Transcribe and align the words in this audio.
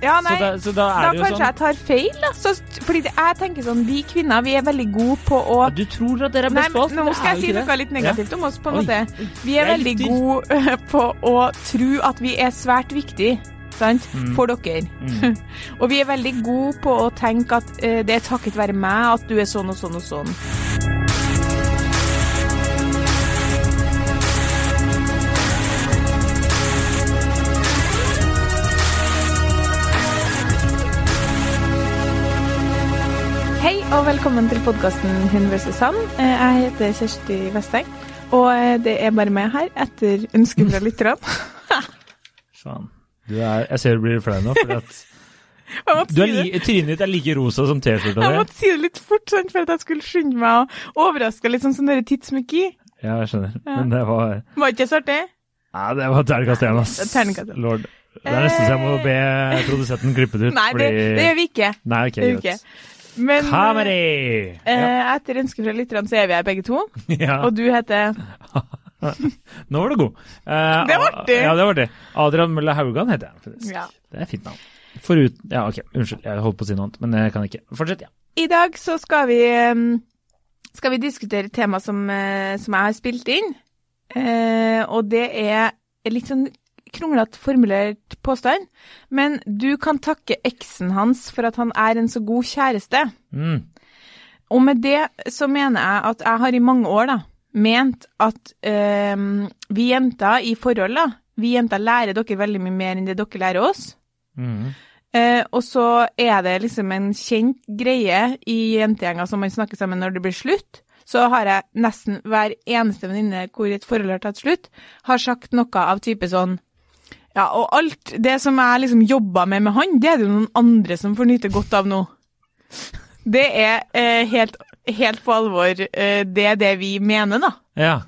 Ja, 0.00 0.16
nei, 0.24 0.36
Så 0.36 0.40
da, 0.40 0.50
så 0.64 0.72
da 0.72 0.86
da 0.88 1.10
kanskje 1.12 1.30
sånn 1.34 1.44
jeg 1.44 1.56
tar 1.60 1.80
feil. 1.90 2.26
Så, 2.36 2.54
fordi 2.86 3.02
det, 3.04 3.12
jeg 3.16 3.38
tenker 3.40 3.66
sånn, 3.66 3.84
vi 3.88 4.00
kvinner 4.08 4.44
vi 4.46 4.56
er 4.56 4.64
veldig 4.66 4.88
gode 4.94 5.18
på 5.28 5.40
å 5.40 5.58
ja, 5.66 5.70
Du 5.76 5.84
tror 5.92 6.26
at 6.28 6.36
dere 6.36 6.50
er 6.50 6.56
best 6.56 6.74
på 6.74 6.84
alt? 6.86 6.96
nå 6.96 7.06
skal 7.18 7.36
jeg 7.36 7.44
si 7.44 7.54
noe 7.56 7.78
litt 7.82 7.94
negativt 7.94 8.34
om 8.36 8.48
oss, 8.48 8.58
på 8.60 8.72
en 8.72 8.80
Oi, 8.80 8.84
måte. 8.84 9.30
Vi 9.44 9.58
er 9.60 9.72
veldig 9.74 9.96
gode 10.00 10.76
på 10.90 11.06
å 11.32 11.36
tro 11.60 11.90
at 12.10 12.24
vi 12.24 12.36
er 12.40 12.54
svært 12.54 12.96
viktige. 12.96 13.38
Sant? 13.80 14.04
Mm. 14.12 14.32
For 14.36 14.50
dere. 14.50 14.88
Mm. 15.00 15.36
og 15.80 15.86
vi 15.92 16.00
er 16.02 16.08
veldig 16.08 16.34
gode 16.44 16.74
på 16.84 16.96
å 17.06 17.12
tenke 17.16 17.60
at 17.60 17.70
uh, 17.80 18.00
det 18.04 18.18
er 18.18 18.26
takket 18.26 18.58
være 18.60 18.76
meg 18.76 19.14
at 19.14 19.28
du 19.30 19.38
er 19.40 19.48
sånn 19.48 19.72
og 19.72 19.78
sånn 19.78 19.96
og 20.00 20.04
sånn. 20.04 20.34
Og 33.90 34.06
velkommen 34.06 34.48
til 34.50 34.60
podkasten 34.64 35.10
Hun 35.32 35.46
vs. 35.50 35.78
han. 35.82 35.96
Eh, 36.18 36.32
Jeg 36.40 36.62
heter 36.64 36.92
Kjersti 36.98 37.38
Vesteng, 37.54 37.86
og 38.32 38.46
eh, 38.54 38.76
det 38.84 38.96
er 39.02 39.10
bare 39.16 39.32
meg 39.34 39.50
her 39.54 39.68
etter 39.84 40.26
ønske 40.36 40.66
fra 40.70 40.80
lytterne. 40.84 41.16
Faen. 42.62 42.88
Du 43.30 43.36
er, 43.38 43.66
jeg 43.70 43.78
ser 43.82 43.98
du 43.98 44.04
blir 44.04 44.20
flau 44.24 44.40
nå, 44.42 44.54
fordi 44.58 44.78
at 44.80 46.10
du 46.16 46.22
er 46.24 46.32
si 46.32 46.50
li, 46.50 46.60
trynet 46.64 46.88
ditt 46.96 47.04
er 47.06 47.10
like 47.10 47.34
rosa 47.38 47.62
som 47.68 47.78
T-skjorta 47.82 48.24
Jeg 48.26 48.38
måtte 48.40 48.56
si 48.58 48.70
det 48.72 48.80
litt 48.82 48.98
fort, 49.06 49.26
sant, 49.30 49.52
for 49.54 49.62
at 49.62 49.70
jeg 49.76 49.84
skulle 49.84 50.02
skynde 50.06 50.40
meg 50.40 50.64
og 50.64 51.04
overraske 51.06 51.52
litt 51.52 51.62
sånn 51.62 51.76
som 51.76 51.86
dere 51.90 52.02
tidsmykki. 52.06 52.64
Ja, 53.04 53.20
jeg 53.22 53.30
skjønner. 53.30 53.54
Ja. 53.62 53.76
Men 53.78 53.92
det 53.94 54.02
var 54.08 54.40
Var 54.60 54.74
ikke 54.74 54.88
så 54.90 54.98
artig? 55.00 55.20
Nei, 55.70 55.88
det 56.00 56.08
var 56.10 56.26
terningkast 56.26 56.64
én, 56.66 56.80
ass. 56.82 56.96
Er 57.04 57.10
terningkast. 57.12 57.52
Lord. 57.62 57.86
Det 58.20 58.26
er 58.26 58.42
nesten 58.42 58.66
så 58.66 58.72
jeg 58.74 58.80
må 58.82 58.96
be 59.04 59.12
produsenten 59.68 60.16
klippe 60.16 60.40
det 60.42 60.48
ut, 60.50 60.56
Nei, 60.58 60.64
det, 60.74 60.88
fordi 60.90 61.04
det 61.20 61.26
gjør 61.28 61.36
vi 61.38 61.44
ikke. 61.52 61.68
Nei, 61.92 62.00
okay, 62.10 62.20
Det 62.24 62.30
gjør 62.32 62.40
vi 62.40 62.48
ikke. 62.50 62.56
Men 63.16 63.44
Comedy! 63.48 64.54
eh, 64.64 65.14
etter 65.16 65.40
ønske 65.42 65.64
fra 65.64 65.72
lytterne 65.74 66.08
så 66.10 66.16
er 66.20 66.26
vi 66.30 66.36
her 66.38 66.44
begge 66.46 66.62
to, 66.66 66.84
Ja. 67.24 67.40
og 67.46 67.54
du 67.56 67.64
heter 67.72 68.14
Nå 69.70 69.80
var 69.80 69.88
du 69.88 69.96
god. 69.96 70.18
Eh, 70.44 70.82
Det 70.90 70.98
var 71.00 71.14
artig. 71.22 71.38
Ja, 71.40 71.54
det 71.56 71.64
var 71.70 71.74
det. 71.78 71.86
Adrian 72.20 72.52
Mølle 72.52 72.74
Haugan 72.76 73.08
heter 73.08 73.30
jeg. 73.32 73.54
Ja. 73.72 73.86
Det 74.12 74.18
er 74.20 74.26
et 74.26 74.32
fint 74.34 74.44
navn. 74.44 74.58
Forut... 75.00 75.38
Ja, 75.50 75.62
ok, 75.70 75.78
unnskyld. 75.96 76.20
Jeg 76.26 76.42
holdt 76.44 76.58
på 76.60 76.66
å 76.66 76.68
si 76.68 76.76
noe 76.76 76.88
annet, 76.90 77.00
men 77.00 77.16
jeg 77.16 77.32
kan 77.32 77.46
ikke. 77.48 77.62
Fortsett, 77.78 78.04
ja. 78.04 78.10
I 78.36 78.44
dag 78.50 78.76
så 78.78 78.98
skal 79.00 79.24
vi, 79.30 79.38
eh, 79.48 79.80
skal 80.76 80.92
vi 80.94 81.00
diskutere 81.02 81.48
et 81.48 81.54
tema 81.56 81.80
som, 81.80 82.02
eh, 82.12 82.58
som 82.60 82.76
jeg 82.76 82.88
har 82.90 82.96
spilt 82.98 83.28
inn. 83.32 83.54
Eh, 84.14 84.82
og 84.90 85.08
det 85.08 85.24
er 85.46 85.70
litt 86.10 86.28
sånn 86.28 86.44
kronglete 86.94 87.40
formulert 87.40 88.16
påstand, 88.26 88.68
men 89.10 89.38
du 89.46 89.74
kan 89.80 90.00
takke 90.02 90.40
eksen 90.46 90.92
hans 90.96 91.28
for 91.34 91.48
at 91.48 91.58
han 91.60 91.72
er 91.78 92.00
en 92.00 92.10
så 92.10 92.22
god 92.24 92.48
kjæreste. 92.50 93.04
Mm. 93.30 93.62
Og 94.50 94.62
med 94.66 94.82
det 94.82 95.30
så 95.30 95.46
mener 95.50 95.80
jeg 95.80 96.04
at 96.10 96.26
jeg 96.26 96.44
har 96.44 96.54
i 96.54 96.62
mange 96.64 96.88
år 96.90 97.10
da, 97.12 97.18
ment 97.54 98.06
at 98.22 98.54
øh, 98.66 99.48
vi 99.70 99.90
jenter 99.90 100.46
i 100.46 100.54
forhold 100.58 100.94
da, 100.98 101.08
vi 101.40 101.54
jenter 101.56 101.80
lærer 101.80 102.14
dere 102.16 102.38
veldig 102.38 102.60
mye 102.62 102.76
mer 102.76 102.98
enn 102.98 103.08
det 103.08 103.18
dere 103.18 103.42
lærer 103.42 103.64
oss. 103.70 103.90
Mm. 104.36 104.70
Uh, 105.10 105.42
og 105.50 105.62
så 105.66 105.84
er 106.18 106.36
det 106.46 106.60
liksom 106.62 106.92
en 106.94 107.08
kjent 107.18 107.64
greie 107.66 108.36
i 108.46 108.58
jentegjenger 108.78 109.26
som 109.26 109.40
man 109.42 109.50
snakker 109.50 109.78
sammen 109.78 109.98
når 109.98 110.14
det 110.14 110.22
blir 110.22 110.36
slutt. 110.36 110.84
Så 111.02 111.24
har 111.32 111.48
jeg 111.48 111.66
nesten 111.82 112.20
hver 112.22 112.54
eneste 112.62 113.08
venninne 113.10 113.48
hvor 113.50 113.66
et 113.66 113.86
forhold 113.86 114.12
har 114.14 114.22
tatt 114.22 114.38
slutt, 114.38 114.68
har 115.08 115.18
sagt 115.18 115.56
noe 115.56 115.82
av 115.82 116.02
type 116.04 116.28
sånn 116.30 116.60
Ja, 117.36 117.44
og 117.54 117.68
alt 117.76 118.14
det 118.18 118.40
som 118.42 118.56
jeg 118.58 118.80
liksom 118.84 119.02
jobba 119.06 119.44
med 119.46 119.62
med 119.62 119.72
han, 119.76 119.98
det 120.02 120.08
er 120.10 120.16
det 120.18 120.26
jo 120.26 120.32
noen 120.32 120.48
andre 120.58 120.96
som 120.98 121.12
får 121.18 121.28
nyte 121.30 121.50
godt 121.54 121.74
av 121.78 121.86
nå. 121.86 122.00
Det 123.30 123.44
er 123.60 123.82
eh, 123.94 124.24
helt, 124.30 124.56
helt 124.88 125.22
på 125.24 125.34
alvor 125.34 125.70
eh, 125.86 126.22
det 126.26 126.46
er 126.54 126.56
det 126.58 126.72
vi 126.80 126.94
mener, 126.98 127.38
da. 127.42 127.52
Ja. 127.78 127.98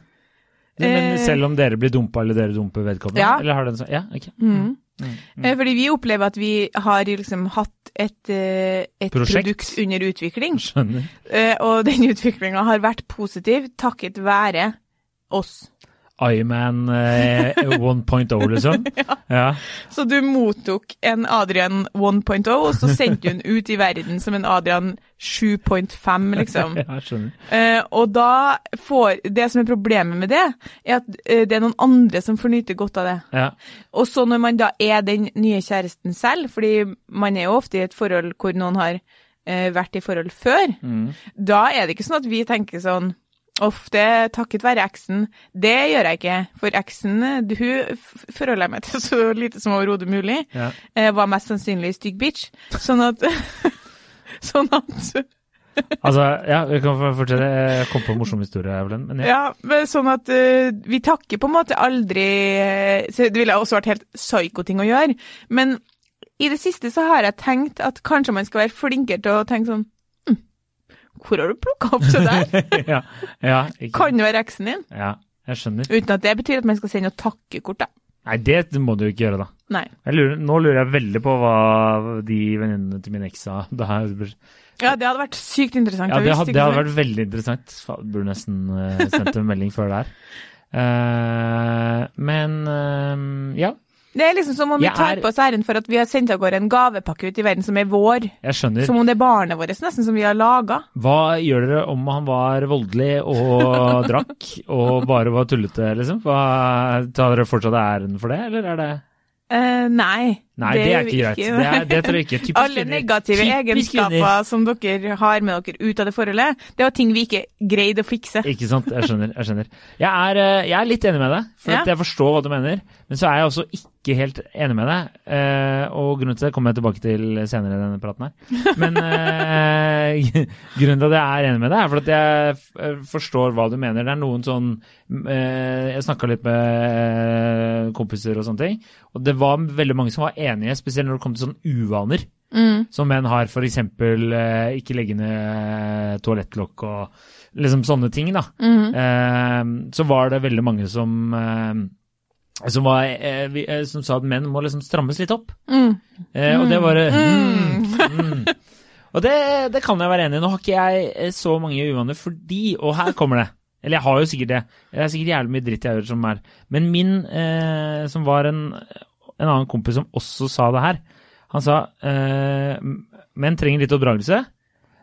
Men 0.82 1.12
Eh. 1.12 1.18
selv 1.22 1.44
om 1.46 1.54
dere 1.54 1.76
blir 1.78 1.92
dumpa, 1.92 2.22
eller 2.24 2.34
dere 2.34 2.54
dumper 2.56 2.82
vedkommende? 2.82 3.20
Ja. 3.22 3.36
Eller 3.38 3.54
har 3.54 3.64
den 3.68 3.76
sånn 3.78 3.90
Ja, 3.92 4.00
ok. 4.10 4.30
Mm. 4.40 4.76
Mm. 5.02 5.44
Eh, 5.44 5.54
Fordi 5.56 5.74
vi 5.76 5.84
opplever 5.92 6.26
at 6.26 6.36
vi 6.40 6.68
har 6.74 7.04
liksom 7.04 7.46
hatt 7.54 7.92
et, 7.94 8.30
eh, 8.32 8.86
et 9.00 9.12
produkt 9.12 9.68
under 9.78 10.00
utvikling. 10.08 10.56
Skjønner. 10.58 11.04
Eh, 11.30 11.54
og 11.60 11.84
den 11.86 12.02
utviklinga 12.12 12.64
har 12.66 12.80
vært 12.82 13.04
positiv 13.08 13.68
takket 13.78 14.18
være 14.18 14.72
oss. 15.30 15.68
Iman 16.30 16.88
eh, 16.88 17.52
1.0, 17.64 18.48
liksom? 18.54 18.84
ja. 19.28 19.54
Så 19.90 20.04
du 20.04 20.18
mottok 20.22 20.94
en 21.02 21.26
Adrian 21.26 21.86
1.0, 21.94 22.48
og 22.54 22.74
så 22.78 22.90
sendte 22.94 23.28
du 23.28 23.28
den 23.32 23.42
ut 23.58 23.70
i 23.70 23.76
verden 23.80 24.20
som 24.22 24.34
en 24.38 24.44
Adrian 24.46 24.92
7.5, 25.22 26.34
liksom. 26.38 26.76
ja, 26.82 26.98
skjønner. 27.04 27.32
Eh, 27.54 27.80
og 27.94 28.12
da 28.14 28.58
får 28.78 29.20
Det 29.30 29.48
som 29.52 29.62
er 29.62 29.68
problemet 29.70 30.18
med 30.22 30.32
det, 30.32 30.44
er 30.84 31.00
at 31.00 31.08
eh, 31.24 31.44
det 31.48 31.56
er 31.58 31.64
noen 31.64 31.76
andre 31.82 32.22
som 32.24 32.38
får 32.40 32.54
nyte 32.56 32.76
godt 32.78 33.00
av 33.02 33.08
det. 33.10 33.16
Ja. 33.36 33.48
Og 33.94 34.08
så 34.10 34.24
når 34.28 34.42
man 34.42 34.60
da 34.60 34.72
er 34.82 35.02
den 35.06 35.28
nye 35.34 35.62
kjæresten 35.62 36.14
selv, 36.16 36.50
fordi 36.52 36.84
man 37.08 37.36
er 37.36 37.48
jo 37.48 37.58
ofte 37.58 37.78
i 37.80 37.86
et 37.86 37.94
forhold 37.96 38.34
hvor 38.40 38.54
noen 38.58 38.78
har 38.80 38.98
eh, 39.46 39.70
vært 39.74 39.98
i 39.98 40.04
forhold 40.04 40.30
før, 40.34 40.74
Mm. 40.82 41.12
da 41.36 41.64
er 41.74 41.86
det 41.86 41.96
ikke 41.96 42.06
sånn 42.06 42.20
at 42.22 42.30
vi 42.30 42.44
tenker 42.48 42.82
sånn 42.82 43.12
Uff, 43.60 43.90
det 43.92 44.00
er 44.00 44.30
takket 44.32 44.64
være 44.64 44.84
eksen. 44.86 45.26
Det 45.52 45.74
gjør 45.92 46.08
jeg 46.08 46.18
ikke. 46.18 46.38
For 46.60 46.78
eksen, 46.78 47.18
eh, 47.26 47.58
hun 47.58 48.00
forholder 48.32 48.64
jeg 48.64 48.72
meg 48.72 48.86
til 48.86 49.04
så 49.08 49.20
lite 49.36 49.60
som 49.60 49.76
overhodet 49.76 50.08
mulig. 50.08 50.40
Ja. 50.54 50.70
Eh, 50.96 51.12
var 51.14 51.28
mest 51.28 51.52
sannsynlig 51.52 51.92
stygg 51.98 52.18
bitch. 52.18 52.48
Sånn 52.80 53.04
at 53.04 53.22
Sånn 54.52 54.70
at 54.72 55.12
Altså, 56.04 56.24
ja, 56.48 56.64
vi 56.68 56.80
kan 56.84 56.98
fortelle. 57.16 57.46
Jeg 57.46 57.86
kom 57.92 58.02
på 58.04 58.12
en 58.12 58.18
morsom 58.20 58.42
historie, 58.44 58.72
Evelyn. 58.76 59.06
Men 59.08 59.22
ja. 59.24 59.28
Ja, 59.28 59.68
men 59.68 59.86
sånn 59.88 60.10
at 60.12 60.28
uh, 60.28 60.68
vi 60.68 61.00
takker 61.04 61.40
på 61.40 61.48
en 61.48 61.54
måte 61.54 61.78
aldri 61.80 62.26
så 63.08 63.30
Det 63.32 63.40
ville 63.40 63.56
også 63.56 63.78
vært 63.78 63.88
helt 63.92 64.04
psyko-ting 64.16 64.82
å 64.82 64.88
gjøre. 64.88 65.16
Men 65.48 65.78
i 66.42 66.50
det 66.52 66.58
siste 66.60 66.90
så 66.92 67.06
har 67.08 67.24
jeg 67.28 67.40
tenkt 67.40 67.80
at 67.84 68.02
kanskje 68.04 68.34
man 68.36 68.48
skal 68.48 68.64
være 68.64 68.76
flinkere 68.76 69.22
til 69.24 69.38
å 69.38 69.48
tenke 69.48 69.70
sånn 69.70 69.86
Hvor 71.22 71.42
har 71.42 71.52
du 71.52 71.58
plukka 71.62 71.92
opp 71.96 72.06
det 72.06 72.22
der? 72.26 72.68
ja. 72.92 73.00
ja 73.44 73.64
ikke. 73.78 73.94
Kan 73.98 74.20
det 74.20 74.28
være 74.28 74.44
eksen 74.44 74.70
din? 74.70 74.86
Ja, 74.90 75.14
jeg 75.48 75.60
skjønner. 75.62 75.90
Uten 75.90 76.14
at 76.16 76.24
det 76.24 76.36
betyr 76.42 76.62
at 76.62 76.68
man 76.68 76.78
skal 76.78 76.92
sende 76.92 77.10
noe 77.10 77.20
takkekort, 77.22 77.84
da. 77.84 77.90
Nei, 78.22 78.36
det 78.46 78.78
må 78.78 78.94
du 78.94 79.08
ikke 79.08 79.24
gjøre, 79.24 79.40
da. 79.40 79.48
Nei. 79.74 79.86
Lurer, 80.14 80.36
nå 80.38 80.58
lurer 80.62 80.78
jeg 80.82 80.92
veldig 80.92 81.22
på 81.24 81.32
hva 81.42 81.54
de 82.26 82.38
venninnene 82.60 83.00
til 83.02 83.14
min 83.14 83.26
eks 83.26 83.46
sa. 83.48 83.64
Det 83.70 83.88
her 83.88 84.12
Ja, 84.82 84.94
det 84.94 85.08
hadde 85.08 85.18
vært 85.24 85.38
sykt 85.38 85.78
interessant. 85.80 86.14
Ja, 86.14 86.20
det 86.22 86.36
hadde, 86.38 86.54
det 86.54 86.62
hadde 86.62 86.78
vært 86.78 86.96
veldig 87.00 87.26
interessant. 87.26 87.74
Burde 88.02 88.28
nesten 88.28 88.64
uh, 88.70 89.02
sendt 89.10 89.34
en 89.34 89.48
melding 89.48 89.72
før 89.74 89.90
der. 89.90 90.12
Uh, 90.72 92.06
men 92.30 92.54
uh, 92.70 93.58
ja, 93.58 93.74
Det 94.12 94.24
er 94.26 94.34
liksom 94.36 94.54
som 94.54 94.72
om 94.72 94.80
vi 94.80 94.84
Jeg 94.86 94.94
tar 94.94 95.16
er- 95.16 95.20
på 95.22 95.28
oss 95.30 95.38
æren 95.40 95.64
for 95.64 95.76
at 95.80 95.86
vi 95.88 95.96
har 95.96 96.04
sendt 96.04 96.30
av 96.30 96.38
gårde 96.38 96.58
en 96.60 96.68
gavepakke 96.68 97.28
ut 97.30 97.38
i 97.38 97.42
verden 97.42 97.62
som 97.64 97.76
er 97.80 97.84
vår. 97.88 98.26
jeg 98.42 98.54
skjønner. 98.58 98.84
Som 98.84 98.96
om 99.00 99.06
det 99.06 99.14
er 99.16 99.20
barnet 99.22 99.56
vårt, 99.56 99.68
nesten, 99.80 100.04
som 100.04 100.14
vi 100.14 100.20
har 100.22 100.34
laga. 100.34 100.82
Hva 100.98 101.38
gjør 101.40 101.66
dere 101.66 101.86
om 101.88 102.06
han 102.06 102.24
var 102.26 102.60
voldelig 102.68 103.22
og 103.24 104.04
drakk 104.08 104.50
og 104.68 105.06
bare 105.08 105.32
var 105.32 105.44
tullete, 105.48 105.94
liksom? 105.96 106.20
Hva, 106.22 107.06
tar 107.12 107.34
dere 107.36 107.48
fortsatt 107.48 107.72
æren 107.72 108.18
for 108.20 108.28
det, 108.28 108.40
eller 108.50 108.64
er 108.74 108.76
det 108.76 108.92
Uh, 109.52 109.84
nei. 109.92 110.40
Nei, 110.56 110.70
det, 110.78 110.84
er 110.96 111.02
ikke 111.04 111.10
greit. 111.12 111.36
greit. 111.36 111.36
Det, 111.36 111.64
er, 111.66 111.84
det 111.84 111.98
tror 112.06 112.16
jeg 112.16 112.24
ikke. 112.24 112.38
Typisk 112.46 112.56
Alle 112.62 112.84
negative 112.88 113.36
Typisk 113.36 113.52
egenskaper 113.58 114.14
kvinner. 114.14 114.44
som 114.48 114.64
dere 114.64 115.16
har 115.20 115.40
med 115.44 115.66
dere 115.66 115.90
ut 115.90 116.00
av 116.00 116.06
det 116.08 116.14
forholdet, 116.16 116.56
det 116.78 116.86
var 116.86 116.94
ting 116.96 117.12
vi 117.12 117.26
ikke 117.26 117.42
greide 117.60 118.00
å 118.00 118.08
fikse. 118.08 118.40
Ikke 118.48 118.68
sant, 118.70 118.88
jeg 118.88 119.04
skjønner. 119.10 119.34
Jeg 119.36 119.44
skjønner. 119.50 119.68
Jeg 120.00 120.08
er, 120.08 120.40
eh, 120.40 120.68
jeg 120.70 120.78
er 120.80 120.88
litt 120.88 121.04
enig 121.04 121.20
med 121.20 121.34
deg, 121.36 121.50
for 121.66 121.70
Ja. 121.76 121.82
jeg 121.84 121.98
forstår 122.00 122.32
hva 122.32 122.42
du 122.42 122.48
mener. 122.48 122.80
Men 123.10 123.18
så 123.20 123.28
er 123.28 123.36
jeg 123.42 123.50
også 123.50 123.66
ikke 123.76 123.91
helt 124.10 124.40
enig 124.50 124.74
med 124.74 124.88
deg, 124.90 125.10
eh, 125.30 125.84
og 125.94 126.16
grunnen 126.18 126.34
til 126.34 126.48
det 126.48 126.52
kommer 126.56 126.72
jeg 126.72 126.80
tilbake 126.80 127.02
til 127.04 127.22
senere 127.46 127.76
i 127.76 127.82
denne 127.84 128.00
praten 128.02 128.26
her. 128.26 128.74
Men 128.82 128.98
eh, 128.98 130.42
grunnen 130.80 130.98
til 130.98 131.06
at 131.06 131.14
jeg 131.14 131.22
er 131.22 131.46
enig 131.52 131.62
med 131.62 131.70
deg, 131.70 131.78
er 131.78 131.92
for 131.92 132.02
at 132.02 132.10
jeg 132.10 132.56
eh, 132.82 132.98
forstår 133.12 133.54
hva 133.54 133.68
du 133.70 133.78
mener. 133.78 134.02
Det 134.02 134.10
er 134.16 134.18
noen 134.18 134.42
sånn 134.42 134.68
eh, 135.22 135.94
Jeg 135.94 136.02
snakka 136.08 136.32
litt 136.32 136.42
med 136.48 137.94
kompiser 137.94 138.42
og 138.42 138.48
sånne 138.50 138.64
ting, 138.66 138.82
og 139.14 139.22
det 139.22 139.36
var 139.38 139.62
veldig 139.62 139.98
mange 140.02 140.10
som 140.14 140.26
var 140.26 140.34
enige, 140.50 140.74
spesielt 140.82 141.06
når 141.06 141.20
det 141.20 141.26
kom 141.28 141.38
til 141.38 141.46
sånne 141.48 141.78
uvaner 141.86 142.28
Mm. 142.52 142.82
som 142.92 143.08
menn 143.08 143.24
har, 143.24 143.46
f.eks. 143.48 143.78
Eh, 143.80 144.74
ikke 144.76 144.92
legge 144.92 145.14
ned 145.16 146.20
toalettlokk 146.20 146.82
og 146.84 147.22
liksom 147.56 147.80
sånne 147.88 148.10
ting, 148.12 148.28
da. 148.36 148.42
Mm. 148.60 149.88
Så 149.96 150.04
var 150.04 150.28
det 150.28 150.42
veldig 150.44 150.64
mange 150.66 150.84
som 150.92 151.32
som, 152.60 152.84
var, 152.84 153.04
eh, 153.08 153.48
eh, 153.64 153.84
som 153.88 154.04
sa 154.06 154.18
at 154.20 154.26
menn 154.28 154.46
må 154.50 154.60
liksom 154.64 154.82
strammes 154.84 155.18
litt 155.22 155.32
opp. 155.34 155.52
Mm. 155.70 155.94
Eh, 156.34 156.54
og 156.60 156.68
det 156.70 156.82
var 156.82 157.00
eh, 157.00 157.16
Mm. 157.16 157.86
mm, 157.88 158.20
mm. 158.20 158.44
Og 159.12 159.20
det, 159.24 159.32
det 159.74 159.82
kan 159.84 160.00
jeg 160.00 160.08
være 160.08 160.26
enig 160.28 160.38
i. 160.38 160.42
Nå 160.42 160.48
har 160.52 160.60
ikke 160.60 160.76
jeg 160.76 161.08
eh, 161.16 161.32
så 161.36 161.58
mange 161.60 161.84
uvaner 161.84 162.16
fordi 162.16 162.76
Og 162.80 162.94
her 162.96 163.12
kommer 163.16 163.42
det. 163.42 163.48
Eller 163.82 163.98
jeg 163.98 164.04
har 164.06 164.20
jo 164.20 164.28
sikkert 164.30 164.48
det. 164.52 164.60
Det 164.92 165.02
er 165.02 165.10
sikkert 165.12 165.32
jævlig 165.34 165.52
mye 165.56 165.64
dritt 165.66 165.84
jeg 165.88 165.98
gjør 165.98 166.06
som 166.12 166.24
er 166.30 166.38
Men 166.70 166.90
min, 166.94 167.10
eh, 167.26 168.06
som 168.08 168.24
var 168.24 168.46
en, 168.48 168.60
en 168.72 169.48
annen 169.48 169.66
kompis 169.68 169.98
som 169.98 170.06
også 170.14 170.48
sa 170.48 170.70
det 170.72 170.84
her, 170.86 171.00
Han 171.52 171.64
sa 171.64 171.76
eh, 172.00 172.78
menn 173.36 173.56
trenger 173.60 173.82
litt 173.82 173.92
oppdragelse, 173.92 174.38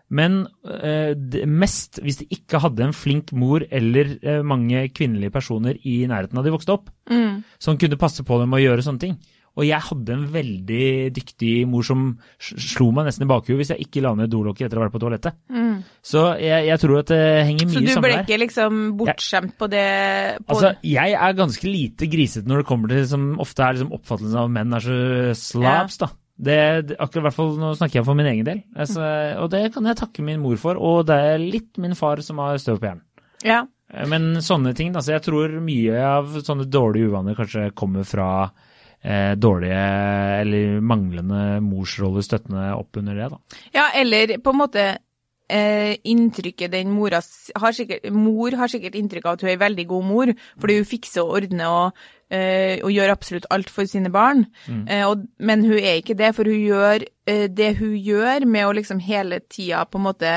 men 0.09 0.39
eh, 0.65 1.13
mest 1.45 1.99
hvis 2.01 2.21
de 2.23 2.27
ikke 2.33 2.61
hadde 2.63 2.87
en 2.87 2.95
flink 2.97 3.31
mor 3.37 3.61
eller 3.69 4.15
eh, 4.23 4.39
mange 4.41 4.87
kvinnelige 4.93 5.33
personer 5.35 5.77
i 5.85 5.99
nærheten 6.09 6.37
av 6.41 6.47
de 6.47 6.55
vokste 6.55 6.73
opp, 6.77 6.89
Mm. 7.09 7.43
som 7.57 7.77
kunne 7.81 7.97
passe 7.97 8.21
på 8.21 8.37
dem 8.41 8.51
og 8.53 8.59
gjøre 8.61 8.83
sånne 8.85 8.99
ting. 9.01 9.15
Og 9.57 9.65
jeg 9.65 9.81
hadde 9.81 10.13
en 10.13 10.27
veldig 10.31 11.09
dyktig 11.11 11.65
mor 11.67 11.81
som 11.83 12.03
slo 12.39 12.91
meg 12.95 13.07
nesten 13.09 13.25
i 13.25 13.27
bakhuet 13.27 13.57
hvis 13.57 13.71
jeg 13.73 13.81
ikke 13.87 14.03
la 14.05 14.11
ned 14.15 14.29
dolokket 14.31 14.67
etter 14.67 14.77
å 14.77 14.83
ha 14.83 14.85
vært 14.87 14.93
på 14.93 15.01
toalettet. 15.01 15.35
Mm. 15.49 15.81
Så 16.05 16.21
jeg, 16.39 16.67
jeg 16.69 16.79
tror 16.79 16.99
at 17.01 17.09
det 17.11 17.19
henger 17.49 17.65
mye 17.65 17.73
sammen 17.73 17.87
der. 17.89 17.91
Så 17.91 17.99
du 17.99 18.05
ble 18.05 18.13
ikke 18.21 18.39
liksom 18.43 18.77
bortskjemt 19.01 19.57
på 19.59 19.67
det 19.73 19.87
på 20.45 20.53
Altså, 20.53 20.71
jeg 20.85 21.17
er 21.17 21.35
ganske 21.41 21.65
lite 21.67 22.07
grisete 22.13 22.47
når 22.47 22.61
det 22.61 22.69
kommer 22.69 22.93
til 22.93 23.01
det 23.01 23.09
som 23.09 23.25
ofte 23.41 23.65
er 23.65 23.75
liksom 23.79 23.91
oppfattelsen 23.97 24.39
av 24.45 24.53
menn 24.53 24.77
er 24.77 24.85
så 24.85 24.99
slabs, 25.41 25.97
da. 26.05 26.11
Det, 26.39 26.59
akkurat 26.95 27.25
hvert 27.27 27.35
fall, 27.35 27.49
Nå 27.59 27.73
snakker 27.75 27.99
jeg 27.99 28.07
for 28.07 28.15
min 28.15 28.29
egen 28.31 28.47
del, 28.47 28.61
altså, 28.79 29.03
og 29.43 29.49
det 29.51 29.65
kan 29.73 29.89
jeg 29.89 29.99
takke 29.99 30.23
min 30.23 30.39
mor 30.39 30.55
for. 30.61 30.79
Og 30.79 31.03
det 31.09 31.17
er 31.33 31.41
litt 31.43 31.79
min 31.81 31.97
far 31.99 32.21
som 32.23 32.39
har 32.39 32.61
støv 32.61 32.79
på 32.79 32.87
hjernen. 32.87 33.03
Ja. 33.43 33.65
Men 34.07 34.37
sånne 34.45 34.71
ting, 34.77 34.93
altså, 34.93 35.15
jeg 35.17 35.25
tror 35.25 35.59
mye 35.65 35.99
av 36.05 36.39
sånne 36.45 36.69
dårlige 36.69 37.09
uvaner 37.11 37.37
kanskje 37.37 37.71
kommer 37.77 38.07
fra 38.07 38.29
eh, 39.01 39.33
dårlige 39.35 39.83
eller 40.43 40.79
manglende 40.85 41.59
morsrolle 41.65 42.23
støttende 42.25 42.69
opp 42.77 42.99
under 43.01 43.17
det, 43.17 43.29
da. 43.33 43.61
ja, 43.75 43.87
eller 43.99 44.37
på 44.43 44.53
en 44.53 44.61
måte 44.61 44.85
eh, 45.49 45.95
inntrykket 46.03 46.71
den 46.71 46.93
mora 46.93 47.21
har 47.63 47.75
sikkert, 47.75 48.09
Mor 48.13 48.55
har 48.59 48.71
sikkert 48.71 48.97
inntrykk 48.99 49.25
av 49.25 49.37
at 49.37 49.45
hun 49.45 49.51
er 49.51 49.57
en 49.57 49.65
veldig 49.65 49.87
god 49.89 50.07
mor, 50.11 50.33
fordi 50.61 50.79
hun 50.79 50.89
fikser 50.89 51.25
og 51.25 51.35
ordner 51.41 51.73
og, 51.73 51.87
eh, 51.95 52.18
og 52.83 52.91
gjør 52.93 53.13
absolutt 53.13 53.47
alt 53.49 53.69
for 53.73 53.89
sine 53.89 54.11
barn. 54.13 54.45
Eh, 54.89 55.05
og, 55.07 55.25
men 55.39 55.65
hun 55.65 55.79
er 55.79 55.99
ikke 55.99 56.17
det, 56.19 56.33
for 56.37 56.49
hun 56.49 56.59
gjør 56.61 57.05
eh, 57.27 57.47
det 57.49 57.71
hun 57.79 57.95
gjør 57.95 58.45
med 58.45 58.67
å 58.67 58.75
liksom 58.77 59.01
hele 59.03 59.41
tida 59.49 59.85
på 59.89 59.97
en 59.97 60.07
måte 60.09 60.33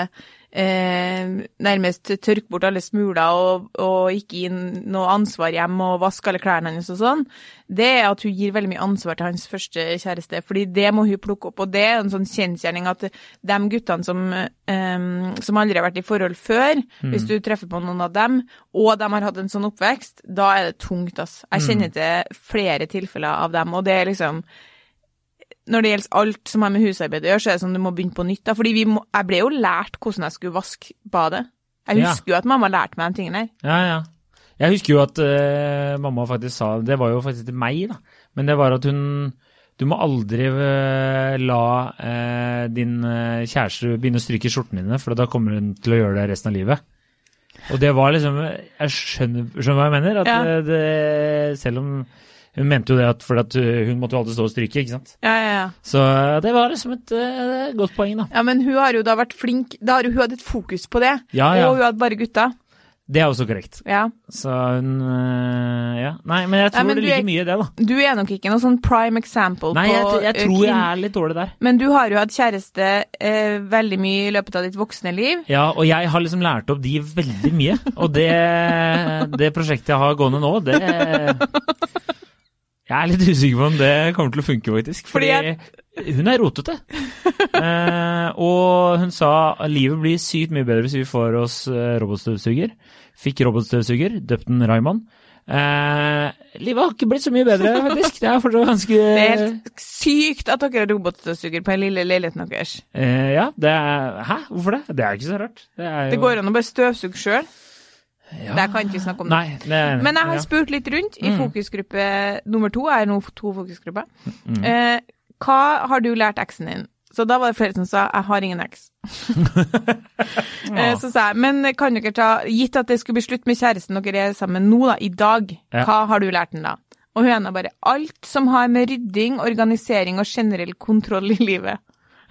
eh, 0.52 1.32
nærmest 1.64 2.12
tørke 2.22 2.48
bort 2.50 2.66
alle 2.68 2.80
smuler 2.84 3.36
og, 3.36 3.68
og 3.80 4.12
ikke 4.12 4.42
gi 4.42 4.48
noe 4.52 5.10
ansvar 5.14 5.52
hjem 5.54 5.80
og 5.84 6.00
vaske 6.02 6.30
alle 6.30 6.40
klærne 6.42 6.72
hennes 6.72 6.90
og 6.92 6.98
sånn, 7.00 7.24
det 7.72 7.88
er 7.88 8.08
at 8.10 8.24
hun 8.26 8.34
gir 8.36 8.54
veldig 8.54 8.72
mye 8.72 8.82
ansvar 8.84 9.16
til 9.16 9.30
hans 9.30 9.46
første 9.48 9.84
kjæreste. 10.02 10.42
fordi 10.46 10.64
det 10.66 10.90
må 10.94 11.06
hun 11.08 11.22
plukke 11.22 11.48
opp. 11.50 11.62
Og 11.64 11.72
det 11.72 11.84
er 11.86 12.00
en 12.00 12.12
sånn 12.12 12.28
kjensgjerning 12.28 12.88
at 12.90 13.06
de 13.08 13.60
guttene 13.72 14.04
som, 14.04 14.32
eh, 14.32 15.06
som 15.40 15.60
aldri 15.60 15.80
har 15.80 15.88
vært 15.88 16.02
i 16.02 16.06
forhold 16.06 16.36
før, 16.36 16.82
hvis 17.00 17.28
du 17.28 17.38
treffer 17.40 17.70
på 17.70 17.80
noen 17.80 18.00
av 18.04 18.12
dem, 18.12 18.42
og 18.74 18.98
de 18.98 19.08
har 19.08 19.28
hatt 19.28 19.38
en 19.40 19.48
sånn 19.48 19.70
oppvekst, 19.70 20.26
da 20.28 20.52
er 20.58 20.68
det 20.70 20.78
tungt, 20.84 21.18
ass. 21.18 21.44
Jeg 21.50 21.66
kjenner 21.68 21.92
til 21.92 22.36
flere 22.36 22.86
tilfeller 22.86 23.44
av 23.46 23.52
dem, 23.52 23.74
og 23.74 23.84
det 23.84 23.92
er 23.92 24.10
liksom 24.10 24.42
når 25.72 25.82
det 25.86 25.90
gjelder 25.94 26.16
alt 26.20 26.48
som 26.52 26.62
har 26.66 26.70
med 26.74 26.84
husarbeid 26.84 27.24
å 27.24 27.30
gjøre, 27.32 27.42
så 27.42 27.50
er 27.50 27.56
det 27.58 27.62
sånn 27.64 27.76
du 27.76 27.80
må 27.82 27.92
begynne 27.96 28.14
på 28.16 28.26
nytt. 28.28 28.44
da, 28.44 28.54
fordi 28.58 28.72
vi 28.76 28.84
må, 28.92 29.02
Jeg 29.14 29.26
ble 29.30 29.38
jo 29.42 29.48
lært 29.56 29.96
hvordan 30.00 30.26
jeg 30.28 30.36
skulle 30.36 30.54
vaske 30.58 30.92
badet. 31.10 31.46
Jeg 31.88 31.98
Ja. 31.98 32.10
husker 32.12 32.32
jo 32.32 32.36
at 32.38 32.44
mamma 32.46 32.68
lærte 32.70 32.96
meg 33.00 33.12
de 33.14 33.22
tingene 33.22 33.40
der. 33.40 33.48
Ja, 33.66 33.78
ja. 33.88 34.02
Jeg 34.60 34.76
husker 34.76 34.92
jo 34.94 35.00
at 35.02 35.18
uh, 35.18 35.96
mamma 35.98 36.26
faktisk 36.28 36.54
sa 36.54 36.66
Det 36.84 36.94
var 37.00 37.10
jo 37.10 37.22
faktisk 37.24 37.46
til 37.48 37.54
meg, 37.58 37.88
da. 37.90 37.96
Men 38.36 38.46
det 38.46 38.56
var 38.60 38.72
at 38.76 38.84
hun 38.84 39.32
Du 39.80 39.86
må 39.88 39.96
aldri 39.98 40.46
uh, 40.46 41.36
la 41.40 41.64
uh, 41.98 42.68
din 42.70 43.00
kjæreste 43.02 43.96
begynne 43.98 44.20
å 44.20 44.22
stryke 44.22 44.50
skjortene 44.52 44.84
dine, 44.84 44.98
for 45.02 45.16
da 45.18 45.26
kommer 45.26 45.56
hun 45.56 45.72
til 45.74 45.94
å 45.96 45.98
gjøre 46.02 46.20
det 46.20 46.28
resten 46.30 46.52
av 46.52 46.54
livet. 46.54 46.80
Og 47.72 47.80
det 47.80 47.90
var 47.96 48.12
liksom 48.12 48.36
Jeg 48.38 48.88
skjønner, 48.94 49.48
skjønner 49.56 49.80
hva 49.80 49.88
jeg 49.88 49.96
mener. 49.96 50.20
At 50.22 50.26
Ja. 50.30 50.60
det, 50.60 51.58
selv 51.58 51.78
om 51.82 52.06
Hun 52.58 52.68
mente 52.68 52.92
jo 52.92 52.98
det 52.98 53.06
at, 53.08 53.22
for 53.24 53.40
at 53.40 53.54
eh, 53.56 53.86
hun 53.88 54.00
måtte 54.02 54.12
jo 54.16 54.20
alltid 54.22 54.36
stå 54.36 54.44
og 54.44 54.52
stryke, 54.52 54.82
ikke 54.82 54.92
sant. 54.98 55.14
Ja, 55.24 55.32
ja, 55.40 55.52
ja. 55.56 55.66
Så 55.88 56.02
eh, 56.04 56.38
det 56.44 56.52
var 56.52 56.68
liksom 56.72 56.92
et 56.98 57.14
uh, 57.16 57.70
godt 57.78 57.94
poeng, 57.96 58.18
da. 58.20 58.26
Ja, 58.34 58.42
Men 58.44 58.60
hun 58.66 58.76
har 58.76 58.92
jo 58.98 59.04
da 59.06 59.16
vært 59.16 59.32
flink. 59.36 59.78
Da 59.80 60.00
har 60.00 60.08
hun 60.10 60.18
hatt 60.20 60.34
et 60.36 60.44
fokus 60.44 60.84
på 60.92 61.00
det. 61.00 61.14
Ja, 61.32 61.54
ja. 61.56 61.70
Og 61.70 61.78
hun 61.80 61.86
hadde 61.88 62.02
bare 62.02 62.18
gutta. 62.20 62.50
Det 63.12 63.20
er 63.20 63.26
også 63.28 63.44
korrekt. 63.48 63.80
Ja. 63.88 64.04
Så 64.32 64.48
hun 64.78 64.92
Ja. 65.02 66.12
Nei, 66.28 66.42
men 66.46 66.60
jeg 66.62 66.72
tror 66.72 66.86
men 66.86 66.96
det 66.96 67.02
ligger 67.04 67.18
er- 67.18 67.26
mye 67.26 67.40
i 67.40 67.44
det, 67.48 67.56
da. 67.58 67.66
Du 67.76 67.94
er 67.98 68.14
nok 68.16 68.30
ikke 68.36 68.52
noe 68.52 68.62
sånn 68.62 68.78
prime 68.84 69.18
example 69.20 69.72
Nei, 69.76 69.88
på 69.88 69.96
jeg, 69.96 70.22
jeg 70.22 70.36
eh, 70.36 70.46
tror 70.46 70.64
jeg 70.64 70.76
er 70.76 71.00
litt 71.02 71.16
dårlig 71.16 71.36
der. 71.40 71.50
Men 71.60 71.80
du 71.80 71.86
har 71.92 72.12
jo 72.12 72.20
hatt 72.20 72.32
kjæreste 72.36 72.88
eh, 73.20 73.58
veldig 73.74 73.98
mye 74.00 74.28
i 74.28 74.32
løpet 74.36 74.56
av 74.60 74.68
ditt 74.68 74.78
voksne 74.78 75.12
liv. 75.16 75.42
Ja, 75.50 75.70
og 75.72 75.84
jeg 75.88 76.08
har 76.14 76.24
liksom 76.24 76.44
lært 76.44 76.72
opp 76.72 76.80
de 76.84 76.94
veldig 77.00 77.52
mye. 77.58 77.76
Og 77.96 78.12
det, 78.14 78.30
det 79.40 79.52
prosjektet 79.56 79.92
jeg 79.92 80.00
har 80.04 80.16
gående 80.20 80.40
nå, 80.40 80.54
det 80.64 80.80
Jeg 82.92 82.98
er 82.98 83.08
litt 83.14 83.22
usikker 83.24 83.56
på 83.62 83.68
om 83.70 83.76
det 83.80 83.92
kommer 84.16 84.34
til 84.34 84.42
å 84.42 84.44
funke, 84.46 84.74
faktisk. 84.76 85.06
Fordi, 85.08 85.30
Fordi 85.96 86.16
hun 86.18 86.28
er 86.32 86.42
rotete. 86.44 86.78
Eh, 87.52 88.28
og 88.40 89.00
hun 89.02 89.10
sa 89.12 89.28
at 89.60 89.70
livet 89.70 89.98
blir 90.00 90.18
sykt 90.22 90.52
mye 90.54 90.64
bedre 90.66 90.86
hvis 90.86 90.94
vi 91.00 91.02
får 91.08 91.34
oss 91.42 91.56
eh, 91.70 91.96
robotstøvsuger. 92.00 92.70
Fikk 93.18 93.42
robotstøvsuger, 93.46 94.14
døpt 94.30 94.46
den 94.48 94.62
Raymond. 94.70 95.02
Eh, 95.42 96.28
livet 96.62 96.80
har 96.84 96.92
ikke 96.94 97.08
blitt 97.10 97.24
så 97.26 97.32
mye 97.34 97.44
bedre, 97.46 97.72
faktisk. 97.84 98.20
Det 98.22 98.28
er 98.30 98.40
fortsatt 98.44 98.68
ganske 98.70 98.98
Det 99.00 99.24
er 99.26 99.32
helt 99.42 99.82
sykt 99.82 100.52
at 100.54 100.62
dere 100.64 100.84
har 100.84 100.90
robotstøvsuger 100.94 101.64
på 101.66 101.74
den 101.74 101.84
lille 101.88 102.06
leiligheten 102.08 102.46
deres. 102.46 102.76
eh, 102.94 103.32
Ja, 103.34 103.48
det 103.58 103.74
er 103.74 104.22
Hæ, 104.30 104.38
hvorfor 104.52 104.78
det? 104.78 104.82
Det 104.96 105.04
er 105.08 105.18
ikke 105.18 105.30
så 105.32 105.40
rart. 105.42 105.64
Det, 105.76 105.90
jo, 105.90 106.10
Det 106.14 106.20
går 106.24 106.40
an 106.44 106.50
å 106.52 106.56
bare 106.56 106.70
støvsuge 106.70 107.20
sjøl. 107.26 107.50
Ja. 108.44 108.54
Det 108.54 108.72
kan 108.72 108.88
ikke 108.88 109.00
snakke 109.00 109.20
om 109.20 109.28
det. 109.28 109.36
Nei, 109.36 109.58
det 109.64 109.72
er, 109.72 110.02
Men 110.02 110.14
jeg 110.14 110.24
har 110.26 110.38
spurt 110.38 110.70
litt 110.70 110.88
rundt 110.88 111.18
i 111.22 111.28
Mm. 111.30 111.38
fokusgruppe 111.38 112.40
nummer 112.46 112.68
to. 112.70 112.88
Jeg 112.88 113.02
er 113.02 113.06
nå 113.06 113.20
to 113.34 113.52
fokusgrupper. 113.52 114.04
Mm. 114.48 114.64
Eh, 114.64 115.00
hva 115.42 115.86
har 115.88 116.00
du 116.00 116.14
lært 116.14 116.38
eksen 116.38 116.66
din? 116.66 116.86
Så 117.12 117.26
da 117.28 117.36
var 117.38 117.52
det 117.52 117.56
flere 117.58 117.74
som 117.74 117.84
sa 117.84 118.08
'jeg 118.12 118.24
har 118.24 118.40
ingen 118.42 118.58
eks'. 118.60 118.88
ja. 120.76 120.94
så 121.00 121.10
sa 121.12 121.28
jeg 121.28 121.36
'men 121.36 121.74
kan 121.74 121.94
dere 121.94 122.12
ta 122.12 122.42
Gitt 122.46 122.76
at 122.76 122.86
det 122.86 123.00
skulle 123.00 123.14
bli 123.20 123.26
slutt 123.26 123.46
med 123.46 123.56
kjæresten 123.58 124.02
dere 124.02 124.28
er 124.28 124.32
sammen 124.34 124.68
nå, 124.70 124.86
da, 124.86 124.96
i 125.00 125.08
dag, 125.08 125.58
Ja. 125.72 125.84
hva 125.84 126.06
har 126.06 126.18
du 126.20 126.30
lært 126.30 126.52
den 126.52 126.62
da? 126.62 126.76
Og 127.14 127.24
hun 127.24 127.32
ene 127.32 127.52
bare 127.52 127.70
'alt 127.84 128.24
som 128.24 128.46
har 128.48 128.68
med 128.68 128.88
rydding, 128.90 129.38
organisering 129.40 130.18
og 130.18 130.26
generell 130.26 130.72
kontroll 130.74 131.30
i 131.30 131.36
livet'. 131.36 131.78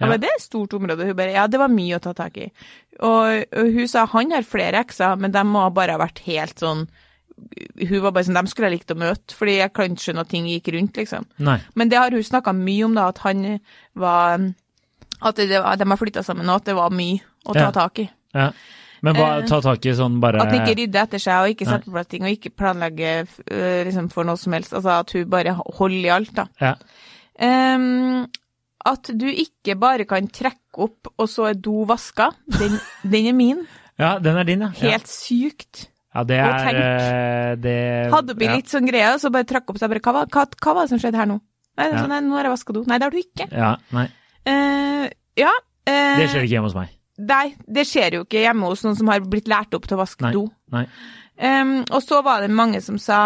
Ja. 0.00 0.06
bare, 0.08 0.18
det 0.18 0.24
er 0.30 0.36
et 0.36 0.42
stort 0.42 0.70
område. 0.74 1.06
Hun 1.06 1.14
bare 1.16 1.32
ja, 1.32 1.46
det 1.46 1.58
var 1.60 1.68
mye 1.68 1.94
å 1.96 2.00
ta 2.00 2.12
tak 2.12 2.36
i. 2.36 2.50
Og, 3.00 3.44
og 3.56 3.70
hun 3.72 3.88
sa 3.88 4.04
han 4.12 4.30
har 4.34 4.42
flere 4.46 4.82
ekser, 4.84 5.16
men 5.18 5.32
de 5.32 5.42
må 5.48 5.62
bare 5.74 5.94
ha 5.96 5.98
vært 6.02 6.20
helt 6.26 6.60
sånn 6.60 6.82
Hun 7.80 8.02
var 8.04 8.12
bare 8.12 8.26
sånn, 8.28 8.36
dem 8.36 8.46
skulle 8.46 8.68
jeg 8.68 8.76
likt 8.80 8.92
å 8.94 8.98
møte, 9.00 9.34
fordi 9.34 9.56
jeg 9.56 9.72
kan 9.74 9.90
ikke 9.94 10.04
skjønne 10.04 10.20
at 10.26 10.28
ting 10.30 10.44
gikk 10.46 10.68
rundt, 10.74 10.96
liksom. 11.00 11.24
Nei. 11.42 11.56
Men 11.74 11.88
det 11.90 11.98
har 11.98 12.12
hun 12.14 12.22
snakka 12.22 12.52
mye 12.54 12.84
om, 12.86 12.94
da, 12.94 13.08
at 13.08 13.18
han 13.24 13.58
var 13.98 14.44
At 15.22 15.36
det, 15.40 15.48
de 15.48 15.88
har 15.88 15.96
flytta 15.98 16.22
sammen, 16.22 16.48
og 16.52 16.60
at 16.60 16.68
det 16.70 16.76
var 16.76 16.90
mye 16.94 17.20
å 17.46 17.54
ta 17.56 17.66
Ja. 17.66 17.70
tak 17.74 17.98
i. 18.04 18.08
Ja. 18.34 18.50
Men 19.02 19.16
hva, 19.16 19.28
Eh, 19.40 19.46
ta 19.48 19.58
tak 19.60 19.84
i 19.86 19.94
sånn 19.98 20.20
bare 20.22 20.38
At 20.42 20.52
han 20.52 20.60
ikke 20.62 20.76
rydder 20.78 21.02
etter 21.08 21.18
seg, 21.18 21.40
og 21.42 21.50
ikke 21.56 21.66
setter 21.66 21.88
på 21.88 21.96
plass 21.96 22.06
ting, 22.12 22.22
og 22.22 22.30
ikke 22.36 22.52
planlegger 22.54 23.26
eh, 23.50 23.82
liksom, 23.88 24.10
for 24.12 24.22
noe 24.28 24.36
som 24.38 24.52
helst. 24.54 24.72
Altså 24.78 24.92
at 25.00 25.10
hun 25.16 25.26
bare 25.32 25.56
holder 25.56 26.04
i 26.06 26.12
alt, 26.14 26.30
da. 26.36 26.46
Ja. 26.60 26.74
Ehm, 27.42 28.28
at 28.88 29.10
du 29.14 29.26
ikke 29.30 29.76
bare 29.78 30.04
kan 30.10 30.26
trekke 30.28 30.82
opp, 30.86 31.10
og 31.16 31.28
så 31.30 31.50
er 31.52 31.58
do 31.62 31.84
vaska, 31.86 32.30
den, 32.58 32.78
den 33.04 33.28
er 33.30 33.36
min. 33.36 33.60
ja, 34.02 34.16
den 34.22 34.38
er 34.40 34.48
din, 34.48 34.64
ja. 34.66 34.70
Helt 34.82 35.06
sykt. 35.10 35.88
Ja, 36.12 36.24
det 36.28 36.36
er 36.44 36.58
tenk. 36.66 36.78
eh, 36.82 37.52
det 37.62 37.74
Hadde 38.12 38.34
oppi 38.34 38.44
ja. 38.48 38.56
litt 38.58 38.68
sånn 38.68 38.84
greie, 38.90 39.14
og 39.14 39.20
så 39.22 39.30
bare 39.32 39.46
trakk 39.48 39.70
opp 39.72 39.78
seg 39.80 39.88
bare 39.94 40.02
hva, 40.04 40.24
hva, 40.28 40.42
hva 40.60 40.74
var 40.76 40.84
det 40.84 40.92
som 40.92 41.00
skjedde 41.00 41.20
her 41.22 41.30
nå? 41.30 41.38
Nei, 41.80 41.86
Ja. 41.88 42.02
sånn, 42.02 42.10
nei, 42.12 42.18
nå 42.26 42.34
har 42.36 42.44
jeg 42.50 42.52
vaska 42.52 42.74
do. 42.76 42.82
Nei, 42.90 42.98
det 43.00 43.06
har 43.06 43.14
du 43.14 43.20
ikke. 43.22 43.46
Ja, 43.48 43.70
nei. 43.96 44.04
Uh, 44.44 45.06
ja. 45.40 45.52
Uh, 45.88 46.18
Det 46.18 46.26
skjer 46.28 46.44
ikke 46.44 46.52
hjemme 46.58 46.68
hos 46.68 46.76
meg. 46.76 46.90
Nei, 47.22 47.46
det 47.78 47.86
skjer 47.88 48.18
jo 48.18 48.26
ikke 48.26 48.42
hjemme 48.42 48.68
hos 48.68 48.82
noen 48.84 48.98
som 48.98 49.08
har 49.12 49.24
blitt 49.24 49.48
lært 49.48 49.72
opp 49.78 49.86
til 49.88 49.96
å 49.96 50.02
vaske 50.02 50.26
Nei. 50.26 50.34
do. 50.36 50.42
Nei. 50.74 50.84
Um, 51.40 51.72
og 51.88 52.02
så 52.04 52.20
var 52.26 52.42
det 52.44 52.50
mange 52.52 52.82
som 52.84 52.98
sa 53.00 53.22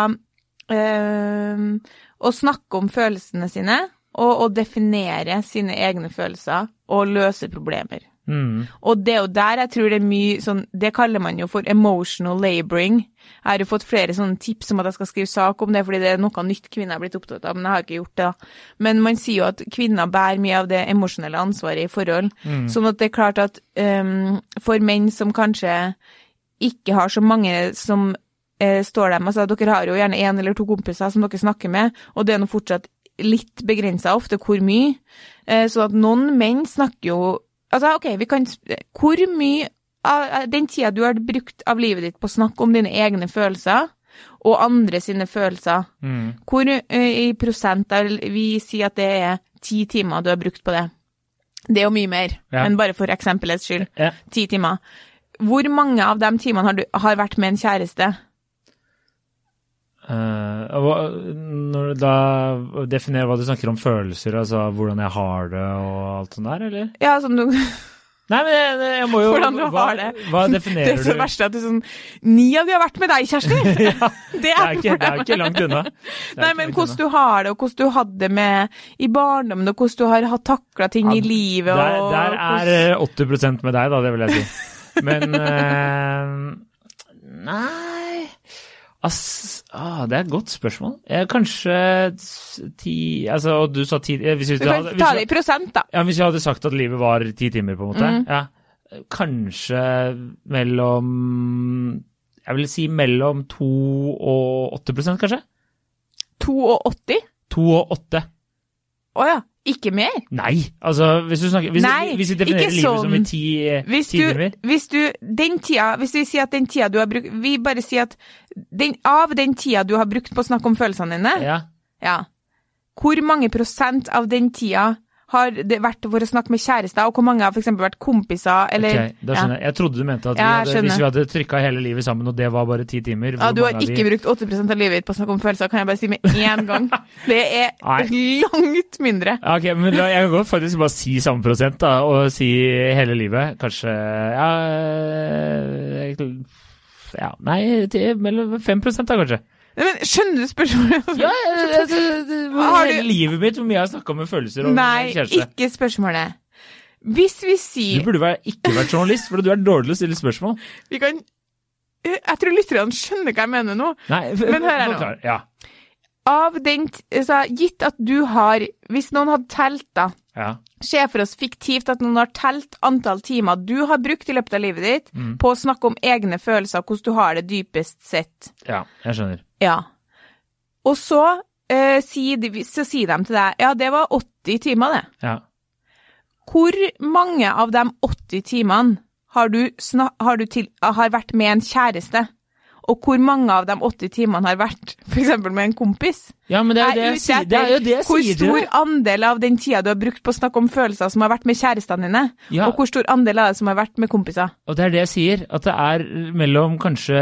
em, 0.71 1.67
å 2.23 2.33
snakke 2.35 2.79
om 2.79 2.89
følelsene 2.93 3.49
sine, 3.51 3.81
og 4.17 4.45
å 4.45 4.51
definere 4.53 5.43
sine 5.45 5.77
egne 5.89 6.11
følelser, 6.13 6.71
og 6.87 7.11
løse 7.11 7.49
problemer. 7.51 8.05
Mm. 8.27 8.67
Og 8.83 9.03
det 9.07 9.13
er 9.15 9.21
jo 9.21 9.29
der 9.31 9.61
jeg 9.63 9.71
tror 9.71 9.93
det 9.93 9.99
er 10.01 10.07
mye 10.07 10.39
sånn 10.43 10.65
Det 10.75 10.91
kaller 10.97 11.23
man 11.23 11.37
jo 11.39 11.47
for 11.47 11.67
emotional 11.71 12.41
laboring. 12.43 13.05
Jeg 13.07 13.47
har 13.47 13.63
jo 13.63 13.69
fått 13.71 13.87
flere 13.87 14.15
sånne 14.17 14.41
tips 14.43 14.73
om 14.75 14.83
at 14.83 14.89
jeg 14.91 14.97
skal 14.97 15.09
skrive 15.11 15.31
sak 15.31 15.63
om 15.63 15.73
det, 15.75 15.85
fordi 15.87 16.01
det 16.03 16.11
er 16.15 16.21
noe 16.23 16.45
nytt 16.47 16.67
kvinner 16.75 16.97
har 16.97 17.05
blitt 17.05 17.15
opptatt 17.19 17.47
av, 17.47 17.55
men 17.55 17.69
jeg 17.69 17.75
har 17.75 17.87
ikke 17.87 18.01
gjort 18.01 18.21
det. 18.23 18.51
Men 18.83 19.03
man 19.05 19.19
sier 19.21 19.39
jo 19.39 19.49
at 19.49 19.63
kvinner 19.73 20.11
bærer 20.11 20.43
mye 20.43 20.59
av 20.59 20.71
det 20.71 20.83
emosjonelle 20.91 21.47
ansvaret 21.49 21.87
i 21.87 21.93
forhold. 21.93 22.33
Mm. 22.43 22.67
Sånn 22.73 22.91
at 22.91 22.99
det 22.99 23.09
er 23.09 23.15
klart 23.15 23.43
at 23.43 23.63
um, 23.79 24.39
for 24.63 24.83
menn 24.83 25.11
som 25.15 25.35
kanskje 25.35 25.79
ikke 26.67 26.97
har 26.99 27.13
så 27.13 27.23
mange 27.23 27.55
som 27.79 28.09
eh, 28.59 28.83
står 28.87 29.13
dem, 29.13 29.27
altså 29.29 29.47
dere 29.51 29.75
har 29.75 29.87
jo 29.91 29.99
gjerne 29.99 30.19
én 30.19 30.39
eller 30.41 30.57
to 30.57 30.67
kompiser 30.67 31.13
som 31.13 31.23
dere 31.23 31.43
snakker 31.43 31.71
med, 31.71 31.95
og 32.15 32.27
det 32.27 32.35
er 32.35 32.43
nå 32.43 32.51
fortsatt 32.51 32.89
litt 33.19 33.63
begrensa 33.65 34.15
ofte 34.17 34.37
hvor 34.39 34.61
mye. 34.61 34.95
Eh, 35.47 35.67
så 35.73 35.85
at 35.87 35.93
noen 35.97 36.37
menn 36.39 36.65
snakker 36.67 37.13
jo 37.13 37.21
Altså, 37.75 37.97
OK, 37.97 38.05
vi 38.17 38.27
kan 38.31 38.45
Hvor 38.95 39.19
mye 39.37 39.67
av 40.07 40.47
den 40.49 40.69
tida 40.71 40.93
du 40.95 41.03
har 41.03 41.15
brukt 41.19 41.65
av 41.67 41.81
livet 41.83 42.05
ditt 42.05 42.21
på 42.21 42.29
å 42.29 42.31
snakke 42.31 42.63
om 42.63 42.73
dine 42.73 42.93
egne 42.95 43.27
følelser, 43.29 43.89
og 44.47 44.61
andre 44.63 45.01
sine 45.01 45.27
følelser, 45.27 45.85
Mm. 46.03 46.35
hvor 46.47 46.63
eh, 46.69 47.27
i 47.27 47.33
prosent 47.35 47.91
av 47.93 48.07
Vi 48.07 48.61
sier 48.61 48.87
at 48.87 48.95
det 48.95 49.09
er 49.23 49.39
ti 49.61 49.85
timer 49.85 50.23
du 50.23 50.31
har 50.31 50.37
brukt 50.37 50.63
på 50.63 50.71
det. 50.73 50.91
Det 51.67 51.79
er 51.83 51.85
jo 51.89 51.91
mye 51.91 52.09
mer, 52.09 52.29
Ja. 52.53 52.63
men 52.63 52.77
bare 52.77 52.95
for 52.95 53.07
eksempelets 53.09 53.67
skyld. 53.67 53.89
Ja. 53.99 54.13
Ti 54.31 54.47
timer. 54.47 54.79
Hvor 55.43 55.69
mange 55.69 56.01
av 56.07 56.19
de 56.21 56.31
timene 56.39 56.65
har 56.65 56.73
du 56.75 56.85
har 56.95 57.17
vært 57.17 57.37
med 57.37 57.49
en 57.49 57.57
kjæreste? 57.57 58.17
Hva- 60.07 61.11
når 61.75 61.89
du 61.91 62.01
da 62.01 62.15
definerer 62.87 63.27
hva 63.27 63.37
du 63.41 63.45
snakker 63.49 63.73
om 63.73 63.79
følelser, 63.81 64.37
altså 64.39 64.69
hvordan 64.77 65.03
jeg 65.03 65.13
har 65.17 65.49
det 65.51 65.67
og 65.67 66.01
alt 66.21 66.37
sånt 66.39 66.47
der, 66.53 66.67
eller? 66.71 66.89
Ja, 67.03 67.17
sånn 67.25 67.37
du 67.41 67.47
Nei, 68.27 68.41
men 68.43 68.51
jeg, 68.51 68.79
jeg 68.99 69.07
må 69.13 69.21
jo 69.23 69.29
Hvordan 69.37 69.55
du 69.55 69.61
hva, 69.71 69.83
har 69.85 69.99
det. 70.01 70.07
Hva 70.33 70.41
Det 70.49 70.57
definerer 70.57 70.97
er 70.97 71.03
så 71.05 71.13
du? 71.15 71.19
verste 71.21 71.47
at 71.47 71.53
du 71.55 71.61
sånn 71.63 71.77
Ni 72.27 72.47
av 72.59 72.67
de 72.67 72.75
har 72.75 72.81
vært 72.83 72.99
med 72.99 73.13
deg, 73.13 73.29
Kjersti! 73.31 73.59
ja, 73.87 74.09
Det 74.33 74.41
det, 74.43 74.55
er 74.57 74.73
ikke, 74.81 74.97
det 74.99 75.11
er 75.13 75.21
ikke 75.23 75.39
langt 75.39 75.61
unna. 75.63 75.83
Er 75.87 76.41
Nei, 76.43 76.49
men 76.59 76.73
hvordan 76.75 76.99
du 76.99 77.05
har 77.15 77.47
det, 77.47 77.53
og 77.55 77.63
hvordan 77.63 77.79
du 77.79 77.95
hadde 77.95 78.19
det 78.25 78.31
med 78.35 78.81
i 78.99 79.11
barndommen, 79.15 79.71
og 79.71 79.79
hvordan 79.79 80.01
du 80.03 80.07
har 80.11 80.27
hatt 80.33 80.45
takla 80.51 80.89
ting 80.91 81.13
i 81.15 81.21
livet. 81.23 81.71
Der, 81.71 82.01
og 82.03 82.11
der 82.17 82.35
er 82.49 82.73
eh, 82.75 83.05
80% 83.07 83.63
med 83.63 83.79
deg, 83.79 83.95
da, 83.95 84.03
det 84.03 84.15
vil 84.17 84.27
jeg 84.27 84.35
si. 84.41 84.43
Men 85.07 85.39
uh, 85.39 86.35
Nei 87.47 87.96
Ass, 89.05 89.63
ah, 89.73 90.07
Det 90.07 90.17
er 90.17 90.25
et 90.25 90.31
godt 90.33 90.49
spørsmål. 90.51 91.01
Eh, 91.07 91.27
kanskje 91.27 92.17
ti 92.81 93.27
Altså, 93.29 93.53
og 93.63 93.73
du 93.75 93.85
sa 93.85 93.99
ti 93.99 94.15
eh, 94.17 94.35
hvis, 94.37 94.51
vi 94.55 94.59
Du 94.59 94.65
kan 94.65 94.83
hadde- 94.85 94.99
ta 94.99 95.13
det 95.15 95.23
i 95.23 95.35
prosent, 95.35 95.73
da. 95.75 95.83
ja, 95.93 96.03
hvis 96.03 96.17
jeg 96.19 96.27
hadde 96.27 96.41
sagt 96.41 96.65
at 96.65 96.73
livet 96.73 96.99
var 96.99 97.21
ti 97.37 97.51
timer, 97.51 97.77
på 97.77 97.83
en 97.83 97.93
måte. 97.95 98.11
Mm. 98.11 98.27
Ja, 98.27 98.47
kanskje 99.11 100.33
mellom 100.49 102.05
Jeg 102.47 102.57
vil 102.57 102.69
si 102.69 102.87
mellom 102.89 103.45
to 103.49 103.67
og 104.17 104.73
åtte 104.79 104.95
prosent, 104.95 105.21
kanskje? 105.21 105.43
82? 106.41 107.17
To 107.51 107.63
og 107.81 107.91
åtte. 107.97 108.23
Å 109.17 109.27
ja. 109.27 109.41
Ikke 109.67 109.91
mer? 109.91 110.15
Nei, 110.31 110.61
altså 110.81 111.07
hvis 111.27 111.41
du 111.43 111.49
snakker 111.51 111.73
Hvis, 111.75 111.83
Nei, 111.83 112.13
hvis 112.19 112.31
vi 112.31 112.37
definerer 112.39 112.71
livet 112.71 112.77
livet 112.77 113.01
som 113.03 113.15
i 113.15 113.17
sånn. 113.19 113.25
ti, 113.27 113.41
Hvis 113.91 114.11
ti 114.13 114.19
du, 114.21 114.27
timer 114.31 114.53
hvis 114.71 114.89
du 114.93 114.99
Den 115.43 115.59
tida 115.59 115.89
Hvis 115.99 116.15
vi 116.15 116.23
sier 116.29 116.45
at 116.47 116.53
den 116.55 116.67
tida 116.71 116.89
du 116.93 116.99
har 117.03 117.09
brukt 117.11 117.27
Vi 117.43 117.57
bare 117.59 117.83
sier 117.83 118.07
at 118.07 118.15
den, 118.71 118.95
av 119.05 119.35
den 119.35 119.55
tida 119.59 119.83
du 119.85 119.97
har 119.99 120.07
brukt 120.07 120.31
på 120.35 120.45
å 120.45 120.47
snakke 120.47 120.71
om 120.71 120.77
følelsene 120.79 121.19
dine, 121.19 121.33
Ja. 121.43 121.59
ja. 122.03 122.17
Hvor 122.97 123.19
mange 123.27 123.51
prosent 123.53 124.09
av 124.09 124.29
den 124.33 124.49
tida 124.55 124.95
har 125.35 125.51
det 125.51 125.81
vært 125.83 126.07
for 126.07 126.23
å 126.23 126.27
snakke 126.29 126.53
med 126.55 126.61
kjærester, 126.63 127.09
og 127.09 127.17
hvor 127.19 127.25
mange 127.27 127.43
har 127.43 127.51
f.eks. 127.51 127.67
vært 127.75 127.97
kompiser, 127.99 128.69
eller 128.77 128.95
Ok, 129.09 129.17
da 129.27 129.35
skjønner 129.35 129.57
jeg. 129.57 129.65
Jeg 129.67 129.75
trodde 129.81 129.99
du 129.99 130.05
mente 130.07 130.31
at 130.31 130.37
vi 130.39 130.43
Ja, 130.45 130.51
hadde, 130.61 130.83
hvis 130.87 130.99
vi 131.01 131.05
hadde 131.07 131.25
trykka 131.33 131.63
hele 131.65 131.81
livet 131.83 132.07
sammen, 132.07 132.29
og 132.31 132.37
det 132.39 132.51
var 132.55 132.69
bare 132.71 132.85
ti 132.87 133.01
timer 133.03 133.35
Ja, 133.41 133.49
du 133.51 133.65
har 133.65 133.75
ikke 133.75 133.97
de- 133.97 134.05
brukt 134.07 134.29
80 134.47 134.71
av 134.71 134.79
livet 134.79 135.01
ditt 135.01 135.09
på 135.09 135.17
å 135.17 135.19
snakke 135.19 135.35
om 135.35 135.41
følelser, 135.43 135.69
kan 135.73 135.83
jeg 135.83 135.89
bare 135.91 135.99
si 135.99 136.09
med 136.13 136.23
én 136.23 136.63
gang. 136.69 136.87
Det 137.27 137.41
er 137.43 137.71
langt 137.83 139.01
mindre. 139.03 139.39
Ja, 139.43 139.57
ok, 139.57 139.67
men 139.77 139.93
da, 139.97 140.07
Jeg 140.13 140.29
kan 140.29 140.31
godt 140.39 140.47
faktisk 140.53 140.79
bare 140.79 140.95
si 140.95 141.17
samme 141.21 141.43
prosent, 141.43 141.79
da, 141.83 141.97
og 142.07 142.31
si 142.31 142.53
hele 142.95 143.19
livet. 143.19 143.59
Kanskje 143.59 143.91
Ja, 143.91 144.51
jeg- 146.07 146.45
ja 147.19 147.33
Nei, 147.41 148.15
mellom 148.15 148.61
5 148.61 148.81
da, 149.07 149.17
kanskje. 149.17 149.41
Nei, 149.77 149.85
Men 149.85 149.99
skjønner 150.09 150.41
du 150.41 150.47
spørsmålet? 150.49 151.11
Ja, 151.21 151.31
det, 151.91 152.37
Har 152.57 152.87
du- 152.89 153.03
livet 153.05 153.41
mitt, 153.43 153.57
hvor 153.61 153.67
mye 153.69 153.77
jeg 153.77 153.83
har 153.85 153.93
snakka 153.93 154.17
med 154.17 154.29
følelser 154.31 154.67
og 154.71 154.75
Nei, 154.79 155.13
kjæreste. 155.13 155.47
ikke 155.47 155.71
spørsmålet. 155.75 156.35
Hvis 157.07 157.37
vi 157.45 157.57
sier 157.61 158.01
Du 158.01 158.09
burde 158.09 158.21
være, 158.23 158.39
ikke 158.51 158.73
vært 158.75 158.93
journalist, 158.97 159.29
for 159.31 159.43
du 159.45 159.51
er 159.53 159.61
dårlig 159.61 159.91
til 159.91 159.95
å 159.95 159.99
stille 160.01 160.17
spørsmål. 160.19 160.57
Vi 160.91 160.99
kan 161.03 161.21
Jeg 162.07 162.39
tror 162.41 162.55
lytterne 162.57 162.95
skjønner 162.95 163.35
hva 163.35 163.45
jeg 163.45 163.51
mener 163.53 163.75
nå. 163.79 163.93
Nei, 164.09 164.23
Men 164.39 164.63
hør 164.63 164.81
her 164.81 164.93
nå. 164.95 165.11
Ja. 165.27 165.41
Av 166.27 166.57
den 166.63 166.89
t- 166.91 167.05
altså, 167.15 167.45
Gitt 167.55 167.83
at 167.87 167.95
du 168.03 168.25
har 168.27 168.65
Hvis 168.91 169.13
noen 169.15 169.29
hadde 169.31 169.47
telt, 169.53 169.87
da. 169.95 170.09
ja. 170.37 170.57
Se 170.83 171.01
for 171.09 171.23
oss 171.23 171.35
fiktivt 171.39 171.89
at 171.89 172.03
noen 172.05 172.19
har 172.21 172.29
telt 172.37 172.75
antall 172.85 173.21
timer 173.25 173.57
du 173.57 173.87
har 173.89 173.97
brukt 174.03 174.29
i 174.29 174.35
løpet 174.37 174.55
av 174.59 174.61
livet 174.61 174.83
ditt 174.85 175.07
Mm. 175.15 175.37
på 175.39 175.53
å 175.55 175.57
snakke 175.57 175.89
om 175.89 175.97
egne 176.03 176.37
følelser, 176.43 176.83
hvordan 176.85 177.03
du 177.07 177.13
har 177.17 177.35
det 177.39 177.47
dypest 177.49 178.03
sett. 178.05 178.51
Ja, 178.69 178.83
jeg 179.05 179.15
skjønner. 179.17 179.41
Ja. 179.63 179.77
Og 180.87 180.97
så, 180.99 181.23
eh, 181.73 181.99
sier 182.05 182.41
de, 182.41 182.65
så 182.65 182.85
sier 182.87 183.11
de 183.11 183.25
til 183.25 183.39
deg 183.39 183.61
ja, 183.63 183.75
det 183.75 183.91
var 183.95 184.07
80 184.11 184.63
timer, 184.69 184.97
det. 184.97 185.05
Ja. 185.23 185.37
Hvor 186.47 186.77
mange 187.03 187.51
av 187.51 187.73
de 187.75 187.83
80 188.07 188.43
timene 188.47 188.99
har 189.35 189.49
du, 189.53 189.69
har, 190.21 190.37
du 190.37 190.47
til, 190.47 190.69
har 190.83 191.11
vært 191.13 191.35
med 191.35 191.57
en 191.57 191.65
kjæreste? 191.65 192.27
Og 192.89 193.01
hvor 193.03 193.19
mange 193.19 193.51
av 193.51 193.67
de 193.67 193.75
80 193.75 194.09
timene 194.15 194.47
har 194.47 194.57
vært 194.61 194.95
f.eks. 195.11 195.33
med 195.51 195.65
en 195.65 195.73
kompis? 195.75 196.33
ja, 196.49 196.61
men 196.63 196.77
det 196.77 196.83
er 196.85 196.93
jo 196.93 196.95
det 196.95 197.03
Jeg 197.03 197.13
er 197.13 197.19
sier. 197.19 197.45
Det 197.51 197.57
er 197.59 197.71
jo 197.73 197.79
det 197.83 197.91
jeg 197.91 198.05
Hvor 198.07 198.21
sier 198.23 198.37
Hvor 198.39 198.59
stor 198.63 198.77
andel 198.81 199.25
av 199.27 199.41
den 199.43 199.57
tida 199.59 199.81
du 199.83 199.89
har 199.91 199.97
brukt 199.99 200.23
på 200.23 200.31
å 200.31 200.37
snakke 200.37 200.61
om 200.63 200.69
følelser 200.71 201.11
som 201.11 201.25
har 201.25 201.33
vært 201.33 201.45
med 201.51 201.57
kjærestene 201.59 202.07
dine, 202.07 202.23
Ja. 202.55 202.69
og 202.69 202.77
hvor 202.79 202.87
stor 202.87 203.03
andel 203.11 203.39
av 203.43 203.49
det 203.51 203.57
som 203.59 203.67
har 203.67 203.75
vært 203.81 203.99
med 203.99 204.09
kompiser? 204.13 204.53
Og 204.69 204.77
det 204.79 204.85
er 204.87 204.91
det 204.95 205.01
jeg 205.03 205.09
sier, 205.15 205.43
at 205.51 205.63
det 205.67 205.75
er 205.75 206.05
mellom 206.39 206.79
kanskje 206.79 207.19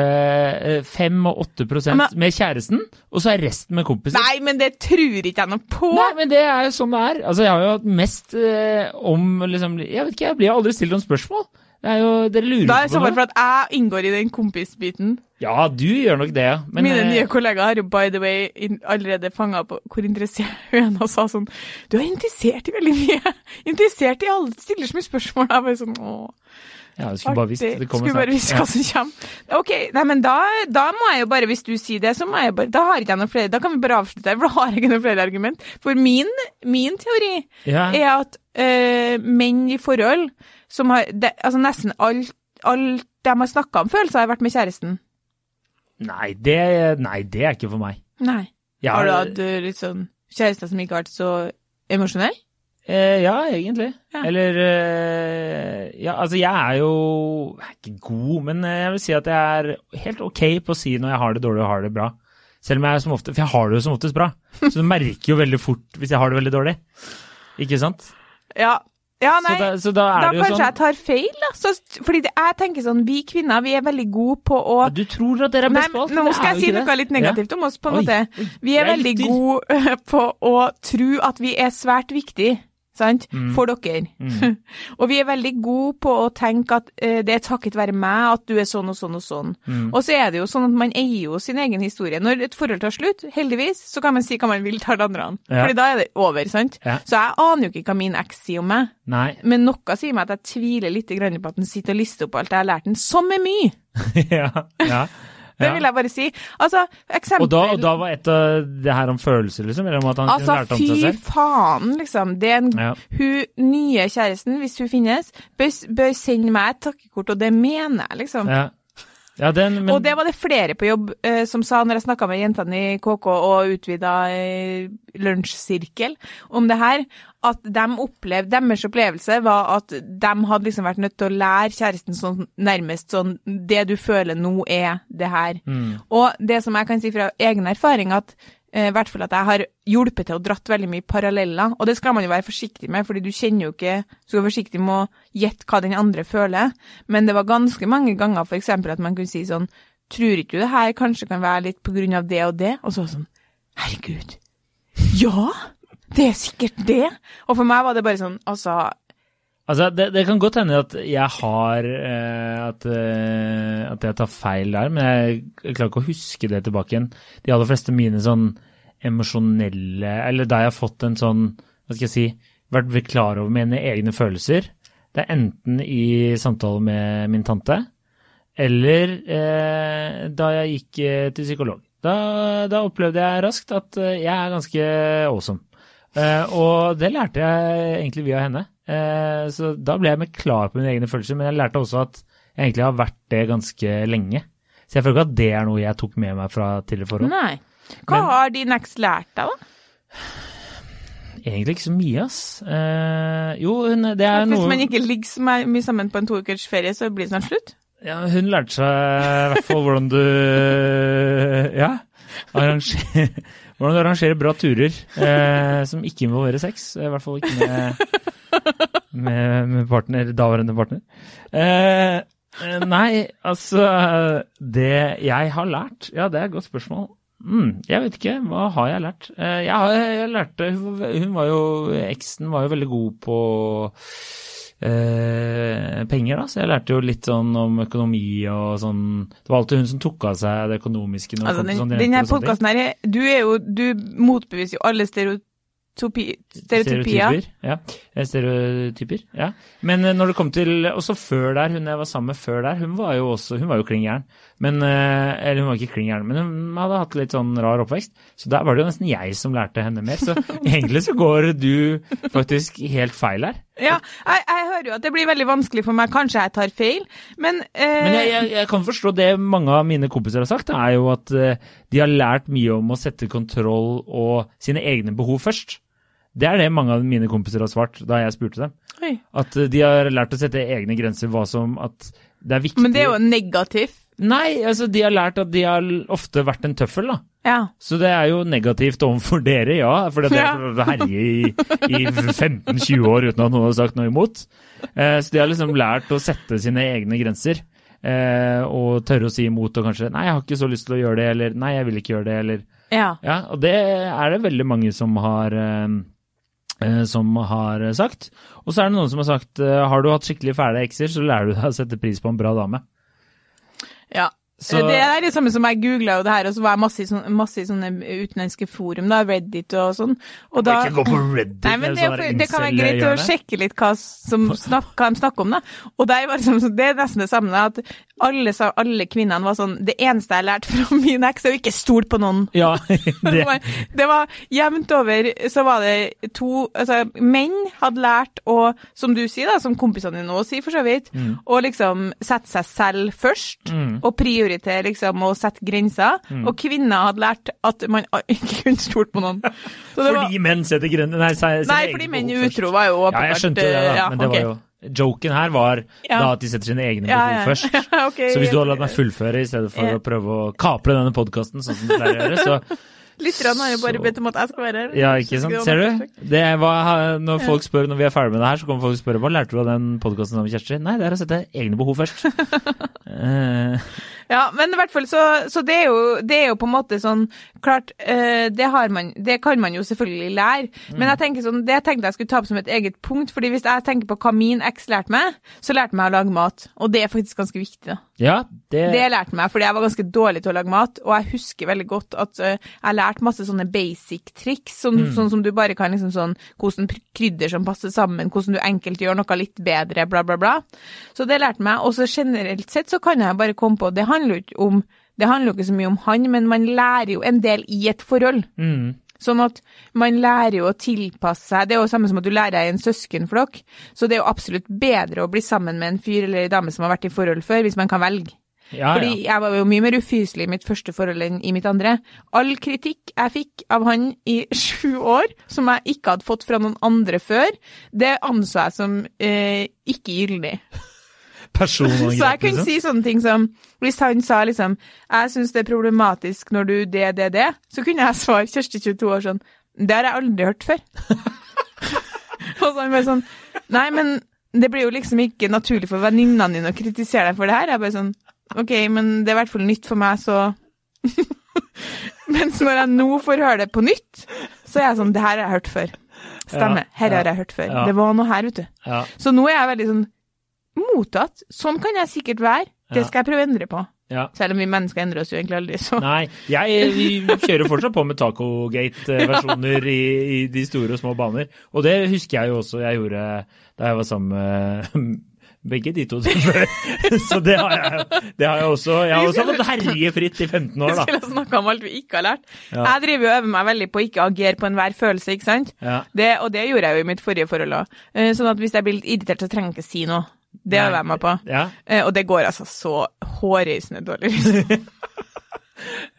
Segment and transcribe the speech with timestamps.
[0.85, 2.81] 5 og 8 prosent Men- med kjæresten,
[3.13, 4.19] og så er resten med kompiser.
[4.21, 5.95] Nei, men det tror ikke jeg noe på!
[5.95, 7.23] Nei, men det er jo sånn det er.
[7.29, 10.73] Altså, jeg har jo hatt mest øh, om liksom Jeg vet ikke, jeg blir aldri
[10.77, 11.47] stilt noen spørsmål.
[11.85, 13.13] Det er jo, Dere lurer Da er det på så noe.
[13.13, 15.11] for at jeg inngår i den kompisbiten.
[15.43, 16.47] Ja, du gjør nok det.
[16.73, 18.47] Men, Mine eh, nye kollegaer har jo by the way
[18.89, 21.45] allerede fanga på hvor interessert hun er, og sa sånn
[21.93, 23.35] Du er interessert i veldig mye!
[23.75, 25.51] Interessert i alle, stiller så mye spørsmål.
[25.51, 26.31] Jeg bare sånn åh.
[26.99, 29.31] Ja, du skulle bare visst det kommer Skulle bare visst hva som kommer.
[29.59, 30.35] Ok, nei, men da,
[30.71, 33.03] da må jeg jo bare, hvis du sier det, så må jeg bare Da har
[33.03, 34.93] ikke jeg noen flere, da kan vi bare avslutte her, for da har jeg ikke
[34.93, 35.65] noen flere argument.
[35.83, 36.31] For min,
[36.77, 37.33] min teori
[37.67, 37.89] Ja.
[37.91, 40.29] er at eh, menn i forhold
[40.71, 42.31] som har det, Altså nesten alt
[42.65, 44.95] alt de har snakka om følelser, har vært med kjæresten.
[46.05, 46.57] Nei, det,
[47.01, 48.01] nei, det er ikke for meg.
[48.25, 48.43] Nei.
[48.85, 51.29] Jeg Har du hatt eh, litt sånn kjærester som ikke har vært så
[51.93, 52.35] emosjonell?
[52.85, 53.93] Eh, ja, egentlig.
[54.13, 54.25] Ja.
[54.29, 59.03] Eller eh, Ja, altså, jeg er jo jeg er ikke god, men eh, jeg vil
[59.07, 61.71] si at jeg er helt ok på å si når jeg har det dårlig og
[61.71, 62.11] har det bra.
[62.65, 64.31] Selv om jeg er som ofte For jeg har det jo som oftest bra.
[64.61, 66.77] Så du merker jo veldig fort hvis jeg har det veldig dårlig.
[67.65, 68.11] Ikke sant?
[68.59, 68.79] Ja.
[69.23, 69.55] Ja, nei.
[69.55, 71.51] Så da, så da Da kanskje sånn jeg tar feil, da.
[71.57, 71.73] Så,
[72.05, 75.05] fordi det, jeg tenker sånn, vi kvinner vi er veldig gode på å ja, Du
[75.09, 76.97] tror at dere er best på alt, nå skal jeg si noe det.
[77.01, 78.49] litt negativt om oss, på en Oi, måte.
[78.67, 79.81] Vi er veldig gode
[80.13, 80.55] på å
[80.91, 82.59] tro at vi er svært viktige,
[82.95, 83.49] sant, Mm.
[83.57, 84.07] for dere.
[85.01, 88.35] og vi er veldig gode på å tenke at eh, det er takket være meg
[88.35, 89.55] at du er sånn og sånn og sånn.
[89.67, 89.89] Mm.
[89.93, 92.21] Og så er det jo sånn at man eier jo sin egen historie.
[92.23, 95.09] Når et forhold tar slutt, heldigvis, så kan man si hva man vil til alle
[95.09, 95.29] andre.
[95.51, 95.65] Ja.
[95.65, 96.79] Fordi da er det over, sant.
[96.87, 96.99] Ja.
[97.05, 98.93] Så jeg aner jo ikke hva min eks sier om meg.
[99.11, 99.29] Nei.
[99.43, 102.39] Men noe sier meg at jeg tviler litt på at den sitter og lister opp
[102.41, 103.73] alt jeg har lært den, som er mye.
[104.31, 105.07] ja, ja.
[105.61, 106.29] Det vil jeg bare si.
[106.61, 109.87] Altså, eksempel Og da, og da var et av det her om følelser, liksom?
[109.87, 112.39] Eller om at han Altså, lærte om seg fy faen, liksom.
[112.41, 112.93] Det er en, Ja.
[113.19, 118.07] Hun nye kjæresten, hvis hun finnes, bør, bør sende meg et takkekort, og det mener
[118.11, 118.49] jeg, liksom.
[118.51, 118.69] Ja.
[119.39, 122.07] Ja, den, men Og det var det flere på jobb eh, som sa når jeg
[122.07, 126.15] snakka med jentene i KK og utvida eh, lunsjsirkel
[126.55, 127.05] om det her,
[127.45, 131.75] at de opplevde, deres opplevelse var at de hadde liksom vært nødt til å lære
[131.75, 135.61] kjæresten sånn nærmest sånn Det du føler nå, er det her.
[135.67, 135.99] Mm.
[136.15, 138.37] Og det som jeg kan si fra egen erfaring, at
[138.75, 141.77] i hvert fall at jeg har hjulpet til og dratt veldig mye paralleller.
[141.79, 144.49] Og det skal man jo være forsiktig med, fordi du kjenner jo ikke så være
[144.49, 146.73] forsiktig med å gjette hva den andre føler.
[147.07, 148.73] Men det var ganske mange ganger f.eks.
[148.75, 149.69] at man kunne si sånn
[150.13, 152.75] Tror ikke du det her kanskje kan være litt på grunn av det og det?
[152.85, 153.25] Og så sånn
[153.81, 154.37] Herregud.
[155.17, 155.49] Ja!
[156.15, 157.09] Det er sikkert det.
[157.49, 158.77] Og for meg var det bare sånn, altså
[159.65, 164.29] Altså, det, det, kan godt hende at jeg har eh, at, eh, at, jeg tar
[164.29, 165.39] feil der, men jeg,
[165.71, 167.07] klarer ikke å huske det tilbake igjen.
[167.47, 168.51] De aller fleste mine sånn
[169.05, 172.27] emosjonelle Eller da jeg har fått en sånn Hva skal jeg si
[172.73, 174.67] Vært klar over mine egne følelser.
[175.15, 177.77] Det er enten i samtale med min tante,
[178.59, 181.83] eller eh, da jeg gikk eh, til psykolog.
[182.05, 182.15] Da,
[182.71, 184.89] da, opplevde jeg raskt at eh, jeg er ganske
[185.29, 185.63] awesome.
[186.19, 188.65] Eh, og det lærte jeg egentlig via henne.
[188.85, 192.03] Eh, så da ble jeg mer klar på mine egne følelser, men jeg lærte også
[192.05, 192.19] at
[192.55, 194.43] jeg egentlig har vært det ganske lenge.
[194.85, 197.33] Så jeg føler ikke at det er noe jeg tok med meg fra tidligere forhold.
[197.33, 197.55] Nei.
[198.09, 200.19] Hva men, har din eks lært deg, da?
[201.45, 202.39] Egentlig ikke så mye, ass.
[202.65, 206.23] Eh, jo, hun, det er Hvis noe Hvis man ikke ligger så mye sammen på
[206.23, 207.75] en to ukers ferie, så blir det snart slutt?
[208.05, 210.21] Ja, hun lærte seg i hvert fall hvordan du
[211.83, 211.93] Ja.
[212.55, 213.29] Arranger,
[213.79, 216.95] hvordan du arrangerer bra turer eh, som ikke involverer sex.
[216.97, 218.23] I hvert fall ikke med
[219.15, 221.03] med, med partner, daværende partner.
[221.53, 223.85] Eh, eh, nei, altså
[224.59, 227.09] Det jeg har lært Ja, det er et godt spørsmål.
[227.45, 228.39] Mm, jeg vet ikke.
[228.49, 229.31] Hva har jeg lært?
[229.37, 231.61] Eh, jeg, har, jeg lærte Hun var jo
[232.07, 233.39] Eksen var jo veldig god på
[234.81, 236.47] eh, penger, da.
[236.49, 239.03] Så jeg lærte jo litt sånn om økonomi og sånn.
[239.35, 241.41] Det var alltid hun som tok av seg det økonomiske.
[241.43, 245.51] Altså, den, sånn denne podkasten her, du er jo Du motbeviser jo alle stereotyper
[245.95, 247.45] Stereotypier.
[247.63, 247.77] Ja.
[248.15, 249.21] Eh, stereotyper.
[249.39, 249.53] Ja.
[249.87, 252.63] Men eh, når det kom til Også før der, hun jeg var sammen med før
[252.67, 254.25] der, hun var jo også Hun var jo klin gæren.
[254.65, 258.11] Eh, Eller hun var ikke klin gæren, men hun hadde hatt litt sånn rar oppvekst.
[258.35, 260.19] Så der var det jo nesten jeg som lærte henne mer.
[260.19, 260.35] Så
[260.65, 262.01] egentlig så går du
[262.33, 263.63] faktisk helt feil her.
[263.79, 266.11] Ja, jeg, jeg, hører jo at det blir veldig vanskelig for meg.
[266.15, 267.07] Kanskje jeg tar feil,
[267.39, 268.03] men eh...
[268.07, 271.09] Men jeg, jeg, jeg, kan forstå det mange av mine kompiser har sagt, er jo
[271.11, 275.81] at de har lært mye om å sette kontroll og sine egne behov først.
[276.35, 278.73] Det er det mange av mine kompiser har svart da jeg spurte dem.
[279.05, 279.13] Oi.
[279.39, 282.11] At eh, de har lært å sette egne grenser, hva som at
[282.45, 284.01] det er viktig Men det er jo negativt.
[284.23, 287.17] Nei, altså de har lært at de har ofte vært en tøffel, da.
[287.45, 287.57] Ja.
[287.83, 289.95] Så det er jo negativt overfor dere, ja.
[290.15, 291.51] For det er å herje i,
[291.91, 294.45] i 15-20 år uten at noen har sagt noe imot.
[294.93, 297.65] Eh, så de har liksom lært å sette sine egne grenser.
[298.05, 300.99] Eh, og tørre å si imot og kanskje 'nei, jeg har ikke så lyst til
[300.99, 302.59] å gjøre det', eller 'nei, jeg vil ikke gjøre det', eller
[302.93, 303.07] Ja.
[303.25, 305.89] ja og det er det veldig mange som har Eh,
[307.09, 308.31] som har sagt.
[308.65, 311.11] Og så er det noen som har sagt eh, har du hatt skikkelig fæle ekser,
[311.13, 312.83] så lærer du deg å sette pris på en bra dame.
[314.15, 314.31] Ja.
[314.59, 314.79] Så...
[314.87, 317.07] Det er det samme som jeg googla det her, og så var jeg masse i
[317.09, 317.89] sånne, masse i sånne
[318.23, 320.15] utenlandske forum, da, Reddit og sånn.
[320.55, 320.77] Og da...
[320.87, 323.75] Ikke gå på Reddit, Nei, men det, for, det kan være greit å sjekke litt
[323.81, 325.61] hva, snak, hva, de snakker om, da.
[325.99, 327.83] Og det er, liksom, det er nesten det samme, da, at
[328.23, 331.75] alle, alle, kvinnene var sånn Det eneste jeg lærte fra min eks, er å ikke
[331.75, 332.45] stole på noen.
[332.55, 333.01] Ja, det.
[333.27, 338.71] det, var, det var jevnt over så var det to Altså, menn hadde lært å,
[338.95, 341.43] som du sier, da, som kompisene dine nå sier for så vidt, mm.
[341.51, 343.99] å liksom sette seg selv først, mm.
[344.05, 346.21] og prioritere liksom å sette grenser.
[346.29, 346.45] Mm.
[346.49, 349.43] Og kvinner hadde lært at man ikke kunne stole på noen.
[349.95, 351.33] fordi var, menn setter grenser Nei,
[351.71, 354.31] nei fordi menn utro var jo åpenbart Ja, jeg skjønte det, da, ja, men det
[354.31, 354.45] okay.
[354.45, 356.19] var jo Joken her var ja.
[356.19, 357.79] da at de setter sine egne behov ja, først.
[358.11, 360.97] okay, så hvis du hadde latt meg fullføre i stedet for å prøve å kapre
[360.99, 362.59] denne podkasten, sånn som du pleier å gjøre, så
[363.23, 364.95] Lytterne har jo bare bedt om at jeg skal være her.
[364.99, 365.55] Ja, ikke sant.
[365.63, 366.07] Ser du?
[366.33, 368.97] Det var, når folk spør når vi er ferdig med det her, så kommer folk
[368.97, 370.81] og spør hva lærte du av den podkasten med Kjersti?
[370.83, 372.25] Nei, det er å sette egne behov først.
[374.31, 376.75] Ja, men i hvert fall så, så det, er jo, det, er jo, på en
[376.75, 377.27] måte sånn
[377.65, 380.67] Klart, uh, det, man, det, kan man jo selvfølgelig lære.
[380.93, 380.99] Mm.
[381.01, 383.33] Men jeg tenker sånn, det tenkte jeg skulle ta opp som et eget punkt.
[383.33, 386.35] fordi hvis jeg tenker på hva min eks lærte meg, så lærte meg å lage
[386.35, 386.67] mat.
[386.77, 387.87] Og det er faktisk ganske viktig.
[387.89, 387.97] da.
[388.21, 388.37] Ja,
[388.71, 388.83] det...
[388.95, 391.01] det lærte meg fordi jeg var ganske dårlig til å lage mat.
[391.07, 394.77] Og jeg husker veldig godt at uh, jeg lærte masse sånne basic triks.
[394.85, 395.15] Sånn, mm.
[395.17, 399.01] sånn, som du bare kan liksom sånn Hvordan krydder som passer sammen, hvordan du enkelt
[399.01, 400.55] gjør noe litt bedre, bla, bla, bla.
[401.17, 401.83] Så det lærte meg.
[401.87, 404.85] Og så generelt sett så kan jeg bare komme på det handler jo ikke om
[405.15, 407.85] Det handler jo ikke så mye om han, men man lærer jo en del i
[407.87, 408.41] et forhold.
[408.59, 408.97] Mm.
[409.23, 409.61] Sånn at
[409.95, 411.69] man lærer jo å tilpasse seg.
[411.69, 413.61] Det er jo samme som at du lærer deg i en søskenflokk.
[413.95, 416.75] Så det er jo absolutt bedre å bli sammen med en fyr eller en dame
[416.75, 418.35] som har vært i forhold før, hvis man kan velge.
[418.73, 419.35] Ja, Fordi ja.
[419.35, 421.99] jeg var jo mye mer ufyselig i mitt første forhold enn i mitt andre.
[422.37, 426.61] All kritikk jeg fikk av han i sju år, som jeg ikke hadde fått fra
[426.63, 427.53] noen andre før,
[427.93, 430.57] det anså jeg som eh, ikke gyldig.
[431.55, 432.67] Personangrep, Så jeg kunne liksom.
[432.67, 433.49] si sånne ting som
[433.85, 437.85] Hvis han sa liksom 'Jeg syns det er problematisk når du det, det, det', så
[437.85, 439.41] kunne jeg svare Kjersti 22 år sånn
[439.79, 440.83] 'Det har jeg aldri hørt før'.
[442.63, 443.25] og så han bare sånn
[443.71, 444.21] 'Nei, men
[444.55, 447.71] det blir jo liksom ikke naturlig for venninnene dine å kritisere deg for det her'.
[447.75, 448.15] Jeg bare sånn
[448.55, 450.55] 'OK, men det er i hvert fall nytt for meg, så'
[452.35, 454.25] Mens når jeg nå får høre det på nytt,
[454.67, 455.95] så er jeg sånn 'Det her har jeg hørt før'.
[456.47, 456.85] Stemmer.
[456.93, 457.71] Her har jeg hørt før.
[457.87, 458.67] Det var noe her, vet du.
[458.87, 460.07] Ja, Så nå er jeg veldig sånn
[460.93, 461.43] mottatt.
[461.53, 462.71] Sånn kan jeg sikkert være.
[462.95, 463.81] Det skal jeg prøve å endre på.
[464.13, 464.27] ja.
[464.37, 467.07] Selv om vi mennesker endrer oss jo egentlig aldri, så Nei, jeg, vi
[467.47, 470.01] kjører fortsatt på med Tacogate-versjoner i,
[470.39, 471.49] i de store og små baner.
[471.75, 473.23] Og det husker jeg jo også jeg gjorde
[473.81, 475.23] da jeg var sammen med
[475.65, 476.67] begge de to før.
[477.25, 478.05] Så det har jeg,
[478.37, 478.99] det har jeg også.
[479.09, 481.07] Jeg har også fått herje fritt i 15 år, Vi da.
[481.09, 482.45] skulle snakke om alt vi ikke har lært.
[482.69, 482.85] Ja.
[482.85, 485.73] Jeg driver og øver meg veldig på å ikke agere på enhver følelse, ikke sant?
[485.81, 486.03] Ja.
[486.13, 487.99] Det, og det gjorde jeg jo i mitt forrige forhold òg.
[488.37, 490.27] Sånn at hvis jeg blir litt irritert, så trenger jeg ikke si noe.
[490.63, 491.39] Det har jeg vært med på.
[491.51, 491.69] Ja.
[491.87, 493.07] Eh, Og det går altså så
[493.41, 494.31] hårreisende dårlig.
[494.31, 494.87] liksom.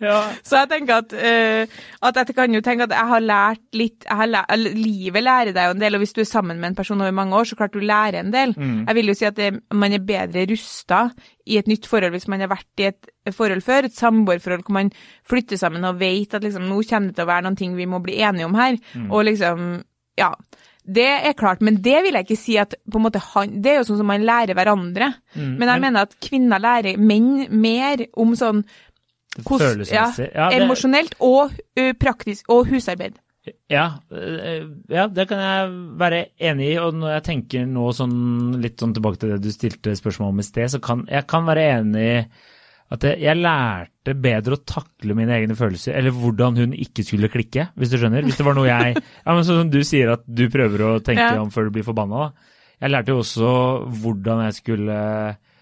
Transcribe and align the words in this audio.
ja. 0.03 0.17
Så 0.43 0.59
jeg 0.59 0.69
tenker 0.71 0.99
at, 1.01 1.13
uh, 1.15 1.85
at 2.09 2.19
jeg 2.19 2.35
kan 2.37 2.53
jo 2.53 2.61
tenke 2.65 2.85
at 2.85 2.93
jeg 2.93 3.09
har 3.11 3.23
lært 3.23 3.77
litt 3.77 4.05
har 4.09 4.29
lært, 4.29 4.51
Livet 4.75 5.23
lærer 5.25 5.55
deg 5.55 5.69
jo 5.69 5.75
en 5.75 5.81
del, 5.81 5.97
og 5.97 6.03
hvis 6.03 6.13
du 6.15 6.21
er 6.23 6.29
sammen 6.29 6.59
med 6.59 6.71
en 6.71 6.77
person 6.77 7.01
over 7.01 7.15
mange 7.15 7.37
år, 7.37 7.47
så 7.49 7.57
klart 7.59 7.73
du 7.73 7.79
lærer 7.83 8.19
en 8.21 8.33
del. 8.33 8.53
Mm. 8.57 8.83
Jeg 8.87 8.99
vil 8.99 9.11
jo 9.11 9.17
si 9.17 9.29
at 9.29 9.39
det, 9.39 9.51
man 9.73 9.95
er 9.95 10.05
bedre 10.05 10.45
rusta 10.51 11.01
i 11.45 11.59
et 11.61 11.69
nytt 11.71 11.87
forhold 11.89 12.15
hvis 12.15 12.27
man 12.31 12.43
har 12.43 12.51
vært 12.51 12.83
i 12.83 12.89
et 12.91 13.09
forhold 13.33 13.63
før, 13.65 13.87
et 13.87 13.97
samboerforhold 13.97 14.65
hvor 14.67 14.77
man 14.77 14.91
flytter 15.27 15.57
sammen 15.61 15.87
og 15.87 15.99
vet 16.01 16.33
at 16.33 16.45
liksom, 16.45 16.67
nå 16.69 16.81
kommer 16.89 17.09
det 17.09 17.17
til 17.17 17.25
å 17.25 17.31
være 17.31 17.47
noen 17.47 17.59
ting 17.59 17.75
vi 17.77 17.89
må 17.89 18.01
bli 18.03 18.19
enige 18.21 18.49
om 18.49 18.57
her. 18.59 18.77
Mm. 18.93 19.09
Og 19.11 19.25
liksom, 19.31 19.65
ja. 20.19 20.33
Det 20.85 21.05
er 21.25 21.33
klart, 21.33 21.61
men 21.65 21.79
det 21.81 22.03
vil 22.05 22.13
jeg 22.13 22.27
ikke 22.27 22.37
si 22.37 22.57
at 22.61 22.75
på 22.91 22.99
en 22.99 23.05
måte 23.07 23.21
han, 23.33 23.55
Det 23.61 23.71
er 23.71 23.77
jo 23.79 23.87
sånn 23.87 23.97
som 24.03 24.09
man 24.11 24.21
lærer 24.25 24.53
hverandre. 24.53 25.13
Mm. 25.33 25.55
Men 25.57 25.67
jeg 25.71 25.81
mener 25.81 26.05
at 26.05 26.15
kvinner 26.21 26.61
lærer 26.61 26.97
menn 27.01 27.47
mer 27.49 28.05
om 28.15 28.35
sånn 28.37 28.63
hos. 29.47 29.61
Ja, 29.91 30.11
Ja, 30.15 30.49
det- 30.49 30.61
emosjonelt 30.61 31.15
og 31.19 31.51
uh, 31.79 31.93
praktisk 31.93 32.45
og 32.49 32.67
husarbeid. 32.69 33.17
Ja, 33.69 33.99
ja, 34.89 35.03
det 35.07 35.27
kan 35.29 35.37
jeg 35.37 35.73
være 36.01 36.21
enig 36.41 36.71
i. 36.73 36.77
Og 36.81 36.95
når 36.97 37.11
jeg 37.19 37.23
tenker 37.27 37.67
nå 37.69 37.91
sånn 37.93 38.55
litt 38.61 38.77
sånn 38.81 38.93
tilbake 38.95 39.19
til 39.21 39.29
det 39.35 39.41
du 39.43 39.51
stilte 39.53 39.93
spørsmål 39.97 40.31
om 40.33 40.39
i 40.41 40.45
sted, 40.47 40.71
så 40.73 40.79
kan 40.81 41.03
jeg 41.11 41.27
kan 41.29 41.45
være 41.45 41.65
enig 41.75 42.05
i 42.09 42.25
at 42.93 43.01
jeg, 43.01 43.37
lærte 43.41 44.13
bedre 44.21 44.53
å 44.59 44.61
takle 44.65 45.15
mine 45.17 45.33
egne 45.33 45.55
følelser, 45.57 45.95
eller 45.97 46.11
hvordan 46.13 46.57
hun 46.61 46.73
ikke 46.77 47.03
skulle 47.07 47.31
klikke, 47.33 47.69
hvis 47.75 47.89
du 47.89 47.97
skjønner. 47.97 48.21
Hvis 48.27 48.37
det 48.37 48.45
var 48.45 48.53
noe 48.53 48.67
jeg 48.69 48.99
Ja, 49.25 49.33
men 49.33 49.41
sånn 49.47 49.63
som 49.63 49.71
du 49.73 49.79
sier 49.83 50.11
at 50.13 50.21
du 50.27 50.45
prøver 50.53 50.85
å 50.85 50.91
tenke 51.01 51.25
Ja. 51.33 51.41
om 51.41 51.49
før 51.49 51.65
du 51.71 51.71
blir 51.79 51.87
forbanna, 51.87 52.27
da. 52.27 52.51
Jeg 52.85 52.91
lærte 52.91 53.09
jo 53.15 53.21
også 53.23 53.49
hvordan 54.03 54.43
jeg 54.45 54.53
skulle 54.61 54.99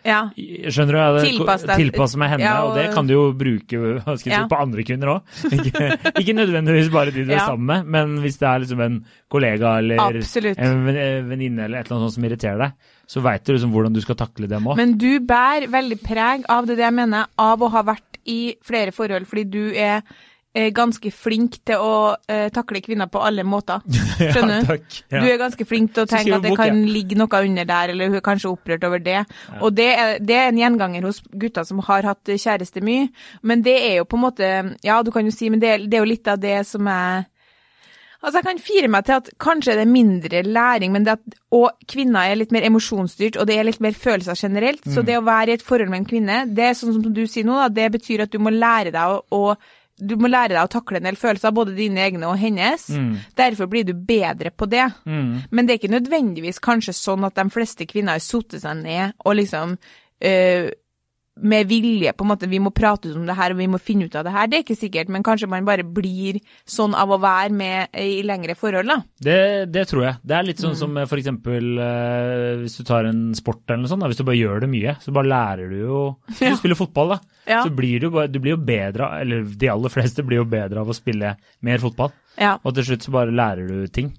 Ja. 0.03 0.17
Skjønner 0.35 0.97
du? 0.97 0.99
Jeg, 1.23 1.37
Tilpasse 1.37 1.75
tilpasse 1.79 2.17
meg 2.19 2.33
henne, 2.33 2.43
Ja, 2.43 2.55
og, 2.65 2.71
og- 2.73 2.75
det 2.81 2.93
kan 2.93 3.07
du 3.07 3.13
jo 3.13 3.21
bruke 3.39 3.71
Ja. 4.03 4.15
si, 4.19 4.29
på 4.51 4.59
andre 4.59 4.83
kvinner 4.83 5.13
òg. 5.13 5.21
Ikke, 5.55 5.85
ikke 6.19 6.35
nødvendigvis 6.35 6.91
bare 6.91 7.13
de 7.15 7.23
du 7.23 7.31
er 7.31 7.39
sammen 7.39 7.65
med, 7.71 7.85
men 7.87 8.17
hvis 8.19 8.35
det 8.41 8.49
er 8.49 8.59
liksom 8.65 8.81
en 8.83 9.05
kollega 9.31 9.77
eller 9.79 10.03
Absolutt. 10.09 10.59
en 10.59 10.83
venninne 11.29 11.63
eller 11.69 11.79
et 11.79 11.87
eller 11.87 11.95
annet 12.01 12.09
sånt 12.11 12.17
som 12.19 12.27
irriterer 12.27 12.59
deg, 12.65 12.73
så 13.07 13.23
veit 13.23 13.45
du 13.45 13.53
liksom 13.53 13.73
hvordan 13.73 13.95
du 13.95 14.01
skal 14.03 14.17
takle 14.19 14.49
dem 14.49 14.67
òg. 14.69 14.77
Men 14.79 14.97
du 14.99 15.17
bærer 15.23 15.69
veldig 15.71 15.99
preg 16.03 16.45
av 16.51 16.67
det, 16.67 16.77
det 16.79 16.87
jeg 16.87 16.97
mener, 16.99 17.31
av 17.39 17.63
å 17.63 17.71
ha 17.73 17.83
vært 17.93 18.21
i 18.29 18.55
flere 18.63 18.93
forhold, 18.95 19.27
fordi 19.27 19.43
du 19.51 19.63
er 19.75 20.05
ganske 20.53 21.09
flink 21.09 21.55
til 21.65 21.81
å 21.81 21.93
uh, 22.13 22.47
takle 22.53 22.81
kvinner 22.85 23.09
på 23.09 23.21
alle 23.25 23.41
måter. 23.41 23.81
Skjønner 24.19 24.61
du? 24.61 24.67
takk. 24.69 24.85
Ja. 25.09 25.23
Du 25.23 25.29
er 25.31 25.39
ganske 25.41 25.65
flink 25.65 25.95
til 25.95 26.05
å 26.05 26.09
tenke 26.09 26.35
at 26.37 26.45
det 26.45 26.51
bok, 26.53 26.61
kan 26.61 26.83
ligge 26.85 27.17
noe 27.17 27.41
under 27.41 27.65
der, 27.65 27.93
eller 27.93 28.11
hun 28.11 28.19
er 28.19 28.25
kanskje 28.25 28.51
opprørt 28.51 28.85
over 28.85 29.01
det. 29.01 29.23
Og 29.61 29.73
det 29.73 29.89
er, 29.95 30.13
det 30.21 30.37
er 30.37 30.51
en 30.51 30.61
gjenganger 30.61 31.09
hos 31.09 31.23
gutter 31.31 31.65
som 31.65 31.81
har 31.87 32.05
hatt 32.05 32.35
kjæreste 32.35 32.85
mye. 32.85 33.09
Men 33.41 33.65
det 33.65 33.79
er 33.81 33.99
jo 34.01 34.07
på 34.09 34.19
en 34.19 34.25
måte 34.27 34.49
Ja, 34.85 35.01
du 35.01 35.09
kan 35.11 35.25
jo 35.25 35.33
si, 35.33 35.49
men 35.49 35.61
det, 35.61 35.89
det 35.89 35.97
er 35.97 36.05
jo 36.05 36.11
litt 36.13 36.29
av 36.29 36.41
det 36.41 36.59
som 36.69 36.87
er 36.91 37.25
Altså, 38.23 38.39
jeg 38.39 38.47
kan 38.47 38.61
fire 38.63 38.89
meg 38.91 39.03
til 39.03 39.17
at 39.19 39.29
kanskje 39.43 39.75
det 39.75 39.83
er 39.83 39.91
mindre 39.91 40.41
læring, 40.47 40.93
men 40.95 41.03
det 41.03 41.17
at, 41.17 41.37
og 41.51 41.73
kvinner 41.91 42.23
er 42.23 42.39
litt 42.39 42.53
mer 42.55 42.63
emosjonsstyrt, 42.63 43.35
og 43.35 43.47
det 43.49 43.57
er 43.59 43.67
litt 43.67 43.81
mer 43.83 43.97
følelser 43.99 44.39
generelt. 44.39 44.85
Så 44.87 45.03
det 45.03 45.17
å 45.19 45.25
være 45.27 45.51
i 45.51 45.57
et 45.59 45.65
forhold 45.65 45.91
med 45.91 46.01
en 46.01 46.07
kvinne, 46.07 46.37
det 46.47 46.69
er 46.69 46.77
sånn 46.79 46.95
som 46.95 47.03
du 47.03 47.23
sier 47.27 47.47
nå, 47.47 47.57
da, 47.65 47.69
det 47.81 47.89
betyr 47.97 48.23
at 48.23 48.31
du 48.31 48.39
må 48.39 48.53
lære 48.55 48.93
deg 48.95 49.17
å, 49.17 49.23
å 49.35 49.55
du 50.03 50.15
må 50.17 50.29
lære 50.31 50.55
deg 50.55 50.63
å 50.65 50.71
takle 50.71 50.99
en 50.99 51.07
del 51.07 51.17
følelser, 51.19 51.53
både 51.53 51.75
dine 51.77 52.01
egne 52.01 52.25
og 52.27 52.39
hennes. 52.41 52.87
Derfor 53.37 53.69
blir 53.69 53.85
du 53.85 53.93
bedre 53.93 54.49
på 54.49 54.65
det. 54.71 54.87
Mm. 55.05 55.43
Men 55.51 55.67
det 55.67 55.75
er 55.75 55.81
ikke 55.81 55.93
nødvendigvis 55.93 56.59
kanskje 56.63 56.95
sånn 56.97 57.27
at 57.27 57.37
de 57.37 57.45
fleste 57.53 57.85
kvinner 57.89 58.17
har 58.17 58.23
satt 58.23 58.57
seg 58.63 58.81
ned 58.81 59.13
og 59.23 59.37
liksom 59.37 59.75
øh, 59.77 60.71
med 61.41 61.65
vilje 61.67 62.11
på 62.13 62.21
en 62.23 62.29
måte, 62.29 62.47
vi 62.47 62.59
må 62.61 62.69
prate 62.75 63.09
ut 63.09 63.15
om 63.17 63.25
det 63.25 63.33
her 63.35 63.51
og 63.51 63.57
vi 63.57 63.65
må 63.67 63.79
finne 63.81 64.05
ut 64.05 64.15
av 64.15 64.23
det 64.27 64.31
her. 64.35 64.47
Det 64.47 64.57
er 64.59 64.63
ikke 64.63 64.77
sikkert, 64.77 65.09
men 65.09 65.23
kanskje 65.25 65.47
man 65.49 65.65
bare 65.65 65.81
blir 65.83 66.37
sånn 66.69 66.93
av 66.93 67.09
å 67.09 67.17
være 67.19 67.49
med 67.57 67.89
i 67.97 68.21
lengre 68.21 68.53
forhold, 68.55 68.85
da. 68.91 68.99
Det, 69.17 69.37
det 69.73 69.87
tror 69.89 70.03
jeg. 70.05 70.19
Det 70.23 70.35
er 70.37 70.43
litt 70.45 70.61
Mm. 70.61 70.65
sånn 70.69 70.77
som 70.77 70.97
eh, 71.01 71.07
for 71.09 71.17
eksempel 71.17 71.79
eh, 71.81 72.61
hvis 72.61 72.77
du 72.77 72.83
tar 72.85 73.05
en 73.09 73.33
sport 73.33 73.63
eller 73.67 73.81
noe 73.81 73.89
sånt, 73.89 74.05
da, 74.05 74.07
hvis 74.11 74.21
du 74.21 74.23
bare 74.29 74.37
gjør 74.37 74.61
det 74.61 74.69
mye, 74.69 74.95
så 75.01 75.11
bare 75.15 75.31
lærer 75.33 75.69
du 75.73 75.79
jo 75.81 76.01
Hvis 76.29 76.41
Ja. 76.45 76.49
du 76.53 76.61
spiller 76.61 76.75
fotball, 76.79 77.15
da, 77.15 77.19
Ja. 77.49 77.63
så 77.65 77.73
blir 77.75 77.99
du, 77.99 78.09
bare, 78.13 78.27
du 78.31 78.39
blir 78.39 78.53
jo 78.55 78.61
bedre 78.63 79.09
Eller 79.21 79.43
de 79.43 79.67
aller 79.73 79.89
fleste 79.97 80.23
blir 80.23 80.37
jo 80.43 80.45
bedre 80.45 80.79
av 80.79 80.87
å 80.87 80.93
spille 80.95 81.35
mer 81.61 81.77
fotball. 81.81 82.11
Ja. 82.37 82.57
Og 82.63 82.75
til 82.75 82.83
slutt 82.85 83.01
så 83.05 83.11
bare 83.11 83.33
lærer 83.33 83.67
du 83.67 83.87
ting. 83.87 84.13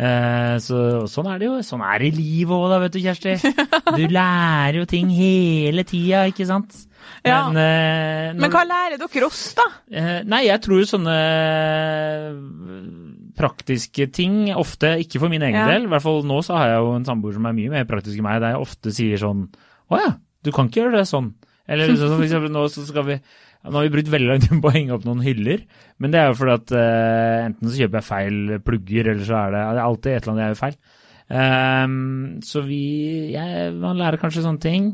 Eh, 0.00 0.54
så 0.64 0.78
sånn 1.10 1.28
er 1.32 1.42
det 1.42 1.46
jo. 1.50 1.58
Sånn 1.66 1.82
er 1.84 2.00
det 2.00 2.08
i 2.12 2.16
livet 2.16 2.54
òg, 2.56 2.68
da, 2.72 2.78
vet 2.82 2.94
du, 2.96 3.02
Kjersti. 3.04 3.34
Du 3.98 4.06
lærer 4.08 4.78
jo 4.80 4.86
ting 4.88 5.10
hele 5.12 5.84
tida, 5.88 6.24
ikke 6.30 6.46
sant? 6.48 6.72
Ja. 7.26 7.48
Men, 7.50 7.58
når, 8.38 8.40
Men 8.40 8.52
hva 8.54 8.62
lærer 8.66 8.98
dere 8.98 9.26
oss, 9.26 9.42
da? 9.58 9.66
Eh, 9.90 10.20
nei, 10.26 10.44
jeg 10.48 10.62
tror 10.64 10.82
sånne 10.88 11.16
eh, 11.18 12.28
praktiske 13.38 14.06
ting 14.14 14.50
ofte, 14.54 14.94
ikke 15.02 15.20
for 15.22 15.32
min 15.32 15.42
egen 15.44 15.58
Ja. 15.60 15.68
del, 15.72 15.86
i 15.86 15.90
hvert 15.92 16.04
fall 16.04 16.22
nå 16.26 16.40
så 16.46 16.56
har 16.58 16.68
jeg 16.72 16.82
jo 16.84 16.92
en 16.96 17.06
samboer 17.08 17.34
som 17.36 17.46
er 17.46 17.56
mye 17.56 17.70
mer 17.74 17.86
praktisk 17.88 18.18
enn 18.18 18.26
meg, 18.26 18.40
der 18.42 18.54
jeg 18.56 18.64
ofte 18.64 18.92
sier 18.94 19.18
sånn 19.20 19.46
Å 19.92 19.98
ja, 20.00 20.10
du 20.44 20.52
kan 20.54 20.68
ikke 20.70 20.80
gjøre 20.86 20.98
det 21.02 21.08
sånn. 21.10 21.34
Eller 21.70 21.92
så, 21.94 22.08
for 22.10 22.24
eksempel 22.26 22.50
nå 22.52 22.66
så 22.72 22.84
skal 22.88 23.04
vi 23.06 23.16
nå 23.62 23.76
har 23.76 23.84
vi 23.86 23.92
brukt 23.94 24.08
veldig 24.10 24.26
lang 24.26 24.40
tid 24.42 24.58
på 24.58 24.70
å 24.70 24.74
henge 24.74 24.94
opp 24.96 25.04
noen 25.06 25.20
hyller, 25.22 25.60
men 26.02 26.10
det 26.10 26.18
er 26.18 26.32
jo 26.32 26.38
fordi 26.40 26.54
at 26.56 26.72
uh, 26.74 27.44
enten 27.46 27.68
så 27.70 27.76
kjøper 27.78 28.00
jeg 28.00 28.06
feil 28.08 28.38
plugger, 28.66 29.10
eller 29.12 29.28
så 29.28 29.36
er 29.38 29.52
det, 29.54 29.60
det 29.62 29.78
er 29.78 29.86
alltid 29.86 30.10
et 30.12 30.16
eller 30.24 30.32
annet 30.32 30.42
jeg 30.42 30.50
gjør 30.52 30.60
feil. 30.64 30.76
Um, 31.32 31.92
så 32.44 32.60
vi 32.66 32.80
jeg, 33.32 33.68
Man 33.78 34.00
lærer 34.00 34.20
kanskje 34.20 34.42
sånne 34.44 34.60
ting. 34.60 34.88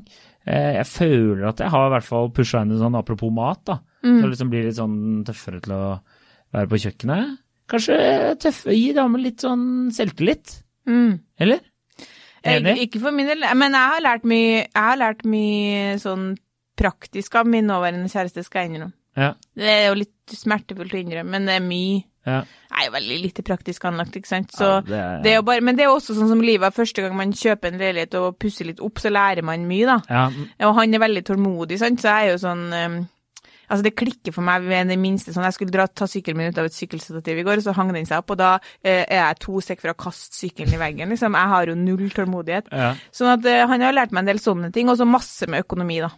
Uh, 0.46 0.74
jeg 0.76 0.85
føler 0.90 1.48
at 1.48 1.62
jeg 1.64 1.72
har 1.72 1.88
i 1.88 1.92
hvert 1.96 2.07
fall 2.07 2.28
pusha 2.37 2.61
inn 2.62 2.74
en 2.76 2.83
sånn 2.83 2.98
apropos 3.00 3.33
mat, 3.35 3.62
da. 3.66 3.78
Mm. 4.04 4.18
Så 4.20 4.31
liksom 4.35 4.52
blir 4.52 4.68
litt 4.68 4.76
sånn 4.78 4.98
tøffere 5.26 5.62
til 5.64 5.74
å 5.74 5.83
være 6.54 6.70
på 6.70 6.81
kjøkkenet. 6.85 7.33
Kanskje 7.68 7.96
tøffe, 8.44 8.76
gi 8.76 8.92
damer 8.96 9.24
litt 9.24 9.44
sånn 9.44 9.64
selvtillit, 9.96 10.59
Mm. 10.88 11.18
eller? 11.40 11.64
Enig? 12.48 12.76
ikke 12.87 13.00
for 13.02 13.12
min 13.12 13.26
del, 13.28 13.42
men 13.59 13.74
jeg 13.76 13.90
har 13.92 14.00
lært 14.04 14.22
mye, 14.24 14.61
jeg 14.62 14.85
har 14.87 14.96
lært 15.00 15.24
mye 15.28 15.96
sånn 16.00 16.31
praktisk 16.79 17.35
av 17.41 17.49
min 17.51 17.67
nåværende 17.69 18.09
kjæreste, 18.12 18.45
skal 18.47 18.64
jeg 18.64 18.73
innrømme. 18.77 18.95
Ja. 19.19 19.33
Det 19.59 19.67
er 19.73 19.88
jo 19.88 19.97
litt 19.99 20.37
smertefullt 20.38 20.95
å 20.95 21.01
innrømme, 21.03 21.33
men 21.35 21.47
det 21.51 21.57
er 21.59 21.64
mye. 21.67 22.05
ja. 22.29 22.45
Jeg 22.69 22.85
er 22.85 22.91
jo 22.91 22.93
veldig 22.95 23.17
lite 23.25 23.43
praktisk 23.43 23.85
anlagt, 23.88 24.14
ikke 24.14 24.29
sant. 24.31 24.53
Så 24.55 24.62
Ja, 24.69 24.81
det 24.87 24.99
er- 25.01 25.23
det 25.25 25.33
er 25.35 25.43
bare, 25.43 25.61
men 25.64 25.75
det 25.75 25.85
er 25.87 25.88
også 25.91 26.14
sånn 26.14 26.29
som 26.29 26.41
livet. 26.41 26.75
Første 26.77 27.03
gang 27.03 27.17
man 27.17 27.33
kjøper 27.33 27.73
en 27.73 27.79
leilighet 27.81 28.14
og 28.14 28.38
pusser 28.38 28.67
litt 28.67 28.79
opp, 28.81 28.95
så 29.03 29.11
lærer 29.11 29.43
man 29.43 29.67
mye, 29.67 29.87
da. 29.87 29.99
Ja, 30.09 30.31
Og 30.69 30.75
han 30.77 30.95
er 30.95 30.99
veldig 31.01 31.25
tålmodig, 31.25 31.79
sant, 31.79 31.99
så 32.01 32.12
jeg 32.14 32.29
er 32.29 32.33
jo 32.37 32.38
sånn 32.47 32.73
um, 32.87 33.09
Altså, 33.71 33.83
det 33.85 33.97
klikker 33.97 34.33
for 34.33 34.41
meg 34.41 34.62
ved 34.64 34.88
det 34.88 34.97
minste 34.99 35.29
sånn. 35.31 35.45
Jeg 35.45 35.53
skulle 35.53 35.71
dra, 35.71 35.87
ta 35.87 36.07
sykkelen 36.07 36.37
min 36.38 36.49
ut 36.49 36.57
av 36.57 36.64
et 36.64 36.73
sykkelstativ 36.73 37.37
i 37.38 37.43
går, 37.45 37.59
og 37.59 37.64
så 37.64 37.75
hang 37.75 37.93
den 37.93 38.07
seg 38.07 38.17
opp, 38.17 38.31
og 38.31 38.38
da 38.38 38.55
eh, 38.83 39.05
er 39.05 39.29
jeg 39.29 39.38
to 39.41 39.61
sekk 39.61 39.83
fra 39.83 39.93
å 39.93 39.95
kaste 39.95 40.33
sykkelen 40.41 40.73
i 40.73 40.79
veggen, 40.81 41.11
liksom. 41.12 41.35
Jeg 41.37 41.49
har 41.53 41.67
jo 41.67 41.75
null 41.75 42.09
tålmodighet. 42.09 42.64
ja. 42.73 42.95
Sånn 43.12 43.29
at 43.38 43.45
eh, 43.45 43.67
han 43.67 43.81
har 43.83 43.93
lært 43.93 44.11
meg 44.11 44.21
en 44.21 44.31
del 44.33 44.38
sånne 44.38 44.73
ting, 44.73 44.88
og 44.88 44.97
så 44.97 45.05
masse 45.07 45.47
med 45.47 45.67
økonomi, 45.67 46.01
da. 46.01 46.09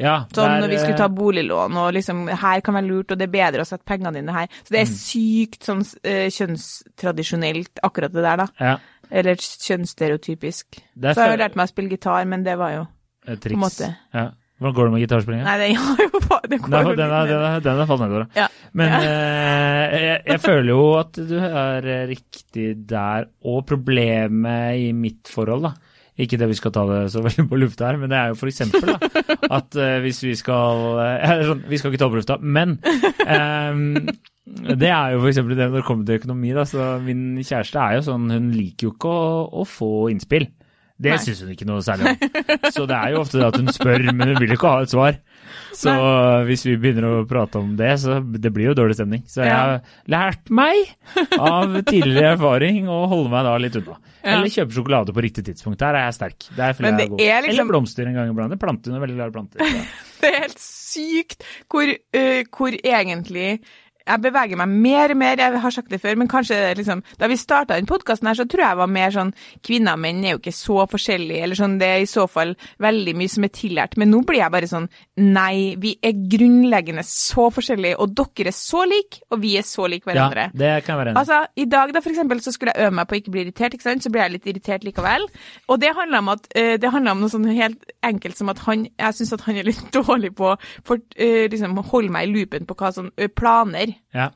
Ja 0.00 0.14
Sånn 0.32 0.54
er, 0.56 0.60
når 0.64 0.72
vi 0.72 0.78
skulle 0.80 0.98
ta 0.98 1.06
eh, 1.10 1.14
boliglån, 1.20 1.76
og 1.82 1.92
liksom 1.96 2.24
her 2.42 2.60
kan 2.64 2.74
være 2.78 2.88
lurt, 2.88 3.12
og 3.14 3.20
det 3.20 3.28
er 3.28 3.34
bedre 3.36 3.64
å 3.64 3.68
sette 3.68 3.84
pengene 3.86 4.12
dine 4.16 4.32
her. 4.34 4.48
Så 4.64 4.70
Mm. 4.70 4.74
det 4.74 4.80
er 4.80 4.90
sykt 4.96 5.68
sånn 5.68 5.84
eh, 6.04 6.26
kjønnstradisjonelt, 6.32 7.80
akkurat 7.86 8.12
det 8.14 8.22
der, 8.26 8.36
da. 8.44 8.48
ja. 8.60 8.76
Eller 9.10 9.34
kjønnsstereotypisk. 9.42 10.76
Er 11.02 11.14
Så 11.14 11.24
jeg 11.24 11.30
har 11.32 11.40
lært 11.40 11.56
meg 11.58 11.66
å 11.66 11.72
spille 11.72 11.90
gitar, 11.90 12.24
men 12.30 12.44
det 12.46 12.54
var 12.60 12.76
jo 12.76 12.84
Et 13.26 13.40
på 13.42 13.50
en 13.56 13.58
måte. 13.64 13.88
Ja. 14.14 14.28
Hvordan 14.60 14.74
går 14.76 14.84
det 14.86 14.92
med 14.92 15.00
gitarspillinga? 15.02 15.44
Nei, 15.48 15.56
den 15.58 15.76
har 15.80 15.96
jo 16.04 16.20
bare 16.28 16.48
Den 16.52 16.60
den 16.60 16.74
er, 16.76 17.26
den 17.26 17.44
er 17.48 17.60
den 17.64 17.78
har 17.80 17.86
falt 17.88 18.00
nedover. 18.04 18.26
Ja. 18.36 18.46
Men 18.76 18.92
Ja. 18.92 18.98
eh, 19.00 19.98
jeg, 20.04 20.22
jeg 20.26 20.40
føler 20.44 20.68
jo 20.68 20.82
at 21.00 21.12
du 21.16 21.36
er 21.40 21.88
riktig 22.10 22.66
der. 22.86 23.26
Og 23.42 23.64
problemet 23.66 24.76
i 24.78 24.92
mitt 24.92 25.28
forhold, 25.32 25.62
da. 25.62 25.72
Ikke 26.20 26.38
det 26.40 26.50
vi 26.50 26.58
skal 26.58 26.74
ta 26.74 26.84
det 26.88 27.00
så 27.12 27.22
veldig 27.26 27.46
på 27.50 27.60
lufta 27.60 27.88
her, 27.88 28.00
men 28.00 28.12
det 28.12 28.18
er 28.18 28.32
jo 28.32 28.38
for 28.40 28.50
eksempel 28.50 28.92
da, 28.92 28.98
at 29.58 29.78
uh, 29.78 29.96
hvis 30.04 30.22
vi 30.26 30.34
skal 30.38 30.84
uh, 31.00 31.44
sånn, 31.48 31.64
Vi 31.70 31.80
skal 31.80 31.92
ikke 31.92 32.02
ta 32.02 32.10
på 32.12 32.20
lufta, 32.20 32.38
men 32.40 32.76
um, 33.24 33.84
det 34.50 34.90
er 34.90 35.14
jo 35.14 35.26
eksempel 35.30 35.56
det 35.56 35.68
når 35.68 35.80
det 35.80 35.86
kommer 35.86 36.06
til 36.06 36.20
økonomi. 36.20 36.54
da, 36.56 36.66
så 36.68 36.92
Min 37.04 37.38
kjæreste 37.40 37.80
er 37.82 37.98
jo 37.98 38.06
sånn, 38.10 38.30
hun 38.34 38.50
liker 38.56 38.88
jo 38.88 38.94
ikke 38.96 39.12
å, 39.12 39.44
å 39.62 39.66
få 39.68 39.92
innspill. 40.12 40.48
Det 41.00 41.14
Nei. 41.14 41.20
syns 41.24 41.38
hun 41.40 41.52
ikke 41.54 41.66
noe 41.68 41.80
særlig 41.84 42.10
om. 42.12 42.70
Så 42.74 42.84
det 42.88 42.96
er 42.98 43.14
jo 43.14 43.22
ofte 43.22 43.38
det 43.40 43.46
at 43.46 43.56
hun 43.56 43.70
spør, 43.72 44.02
men 44.12 44.34
hun 44.34 44.40
vil 44.42 44.52
ikke 44.52 44.68
ha 44.68 44.82
et 44.84 44.92
svar. 44.92 45.16
Så 45.72 45.92
hvis 46.44 46.64
vi 46.66 46.74
begynner 46.80 47.06
å 47.08 47.22
prate 47.28 47.60
om 47.62 47.72
det, 47.78 47.94
så 48.02 48.18
det 48.20 48.52
blir 48.52 48.68
jo 48.70 48.76
dårlig 48.76 48.98
stemning. 48.98 49.22
Så 49.30 49.40
jeg 49.46 49.54
har 49.54 49.80
lært 50.12 50.52
meg 50.52 50.92
av 51.38 51.78
tidligere 51.88 52.34
erfaring 52.34 52.90
å 52.92 53.00
holde 53.10 53.32
meg 53.32 53.48
da 53.48 53.56
litt 53.62 53.78
unna. 53.80 53.96
Ja. 54.20 54.34
Eller 54.36 54.52
kjøpe 54.52 54.76
sjokolade 54.76 55.14
på 55.16 55.24
riktig 55.24 55.46
tidspunkt. 55.48 55.80
Der 55.80 55.96
er 55.96 56.10
jeg 56.10 56.18
sterk. 56.18 56.38
Det 56.52 56.66
er 56.66 56.74
det 56.76 56.90
er 56.92 57.46
liksom- 57.46 57.48
Eller 57.54 57.70
blomster 57.70 58.06
en 58.06 58.14
gang 58.18 58.30
iblant. 58.34 58.58
Planter, 58.60 58.92
hun 58.92 59.00
er 59.00 59.06
veldig 59.06 59.16
glad 59.16 59.28
i 59.28 59.36
planter. 59.38 59.58
så. 59.64 59.84
Det 60.20 60.28
er 60.28 60.40
helt 60.42 60.58
sykt 60.60 61.44
hvor, 61.72 61.88
uh, 61.88 62.42
hvor 62.52 62.74
egentlig 62.76 63.60
jeg 64.10 64.22
beveger 64.24 64.60
meg 64.60 64.74
mer 64.86 65.14
og 65.14 65.20
mer, 65.20 65.40
jeg 65.40 65.62
har 65.64 65.74
sagt 65.74 65.92
det 65.92 66.00
før, 66.02 66.18
men 66.20 66.30
kanskje 66.30 66.58
liksom 66.78 67.02
Da 67.20 67.28
vi 67.30 67.38
starta 67.38 67.76
den 67.78 67.88
podkasten 67.88 68.28
her, 68.30 68.38
så 68.38 68.46
tror 68.48 68.64
jeg 68.64 68.70
jeg 68.70 68.80
var 68.80 68.90
mer 68.90 69.14
sånn 69.14 69.32
Kvinner 69.66 69.98
og 69.98 70.02
menn 70.04 70.24
er 70.24 70.34
jo 70.34 70.40
ikke 70.40 70.54
så 70.54 70.84
forskjellige, 70.90 71.44
eller 71.44 71.58
sånn, 71.58 71.78
det 71.80 71.90
er 71.90 72.04
i 72.04 72.10
så 72.10 72.26
fall 72.30 72.54
veldig 72.82 73.14
mye 73.18 73.30
som 73.30 73.46
er 73.46 73.52
tillært. 73.54 73.96
Men 74.00 74.10
nå 74.12 74.22
blir 74.26 74.40
jeg 74.42 74.54
bare 74.54 74.70
sånn 74.70 74.88
Nei, 75.20 75.76
vi 75.80 75.94
er 76.04 76.16
grunnleggende 76.32 77.04
så 77.06 77.48
forskjellige, 77.52 77.98
og 78.00 78.14
dere 78.16 78.50
er 78.52 78.56
så 78.56 78.84
like, 78.88 79.20
og 79.30 79.42
vi 79.42 79.54
er 79.60 79.66
så 79.66 79.86
like 79.90 80.08
Ja, 80.16 80.28
det 80.30 80.72
kan 80.84 80.94
jeg 80.94 81.00
være 81.02 81.12
enig. 81.12 81.20
Altså, 81.20 81.40
I 81.60 81.66
dag 81.70 81.92
da, 81.94 82.02
for 82.04 82.14
eksempel, 82.14 82.40
så 82.42 82.54
skulle 82.54 82.74
jeg 82.74 82.86
øve 82.86 82.96
meg 82.96 83.08
på 83.08 83.16
å 83.16 83.20
ikke 83.20 83.34
bli 83.34 83.44
irritert, 83.44 83.76
ikke 83.76 83.86
sant? 83.86 84.04
så 84.04 84.12
ble 84.12 84.22
jeg 84.24 84.34
litt 84.36 84.48
irritert 84.48 84.86
likevel. 84.86 85.26
Og 85.68 85.80
det 85.82 85.92
handler 85.96 86.24
om, 86.24 86.32
at, 86.32 86.48
eh, 86.56 86.76
det 86.80 86.92
handla 86.94 87.14
om 87.14 87.24
noe 87.24 87.32
sånn 87.32 87.48
helt 87.52 87.92
enkelt 88.06 88.38
som 88.38 88.52
at 88.52 88.62
han, 88.64 88.86
jeg 88.88 89.18
syns 89.18 89.34
at 89.36 89.44
han 89.46 89.60
er 89.60 89.68
litt 89.68 89.82
dårlig 89.98 90.32
på 90.38 90.54
å 90.54 90.56
eh, 91.16 91.46
liksom, 91.52 91.76
holde 91.92 92.14
meg 92.14 92.28
i 92.28 92.32
loopen 92.32 92.68
på 92.68 92.78
hva 92.78 92.92
sånn 92.96 93.12
planer. 93.36 93.94
Ja. 94.14 94.30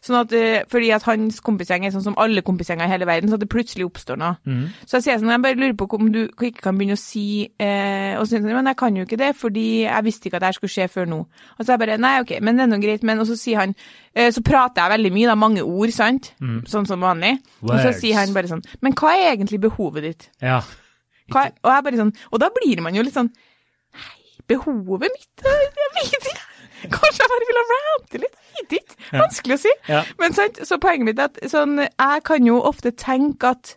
Sånn 0.00 0.16
at, 0.16 0.32
eh, 0.32 0.62
fordi 0.72 0.88
at 0.96 1.04
hans 1.04 1.42
kompisgjeng 1.44 1.84
er 1.84 1.90
sånn 1.92 2.02
som 2.06 2.14
alle 2.16 2.40
kompisgjenger 2.40 2.86
i 2.86 2.88
hele 2.88 3.04
verden, 3.04 3.28
så 3.28 3.36
at 3.36 3.42
det 3.42 3.50
plutselig 3.52 3.84
oppstår 3.84 4.16
noe. 4.16 4.38
Mm. 4.48 4.62
Så 4.88 4.96
jeg 4.96 5.04
sier 5.04 5.18
sånn, 5.20 5.28
jeg 5.34 5.42
bare 5.44 5.58
lurer 5.60 5.74
på 5.76 5.88
om 5.98 6.08
du 6.14 6.22
ikke 6.40 6.62
kan 6.64 6.78
begynne 6.78 6.96
å 6.96 7.00
si 7.00 7.50
eh, 7.60 8.16
Og 8.16 8.24
sånn, 8.30 8.46
men 8.48 8.70
jeg 8.70 8.78
kan 8.80 8.96
jo 8.96 9.04
ikke 9.04 9.18
det, 9.20 9.34
fordi 9.36 9.66
jeg 9.84 10.06
visste 10.06 10.30
ikke 10.30 10.40
at 10.40 10.46
det 10.46 10.54
skulle 10.56 10.72
skje 10.72 10.86
før 10.88 11.10
nå. 11.10 11.18
Og 11.58 11.60
så 11.60 11.74
jeg 11.74 11.82
bare 11.84 11.98
nei, 12.00 12.14
ok, 12.24 12.32
men 12.40 12.56
det 12.56 12.64
er 12.64 12.70
nå 12.72 12.80
greit. 12.80 13.04
Men 13.04 13.20
og 13.20 13.28
så 13.28 13.36
sier 13.36 13.60
han 13.60 13.74
eh, 14.14 14.30
Så 14.32 14.40
prater 14.40 14.86
jeg 14.86 14.94
veldig 14.96 15.12
mye, 15.18 15.28
da, 15.28 15.36
mange 15.36 15.62
ord, 15.68 15.92
sant? 15.92 16.32
Sånn 16.72 16.88
som 16.88 17.04
vanlig. 17.04 17.36
Og 17.68 17.76
så 17.84 17.92
sier 18.00 18.16
han 18.22 18.32
bare 18.32 18.48
sånn 18.48 18.64
Men 18.80 18.96
hva 18.96 19.12
er 19.20 19.34
egentlig 19.34 19.60
behovet 19.68 20.08
ditt? 20.08 20.30
ja. 20.40 20.62
Hva 21.30 21.44
og 21.62 21.68
jeg 21.70 21.84
bare 21.86 22.00
sånn 22.00 22.14
Og 22.32 22.40
da 22.42 22.48
blir 22.50 22.80
man 22.82 22.96
jo 22.96 23.04
litt 23.06 23.14
sånn 23.14 23.28
Nei, 23.30 24.16
behovet 24.50 25.12
mitt 25.12 25.44
Jeg 25.44 25.68
vet 26.00 26.16
ikke. 26.16 26.38
Kanskje 26.96 27.20
jeg 27.20 27.30
bare 27.36 27.46
ville 27.52 27.62
rante 27.68 28.22
litt? 28.24 28.39
Vet 28.60 28.76
ikke. 28.80 28.96
Vanskelig 29.12 29.56
å 29.58 29.62
si. 29.64 29.74
Ja. 29.88 30.04
Men 30.20 30.36
sant, 30.36 30.60
så 30.68 30.78
poenget 30.82 31.08
mitt 31.08 31.18
er 31.22 31.30
at 31.30 31.40
sånn, 31.50 31.78
jeg 31.80 32.24
kan 32.28 32.46
jo 32.46 32.60
ofte 32.70 32.92
tenke 32.92 33.54
at, 33.56 33.74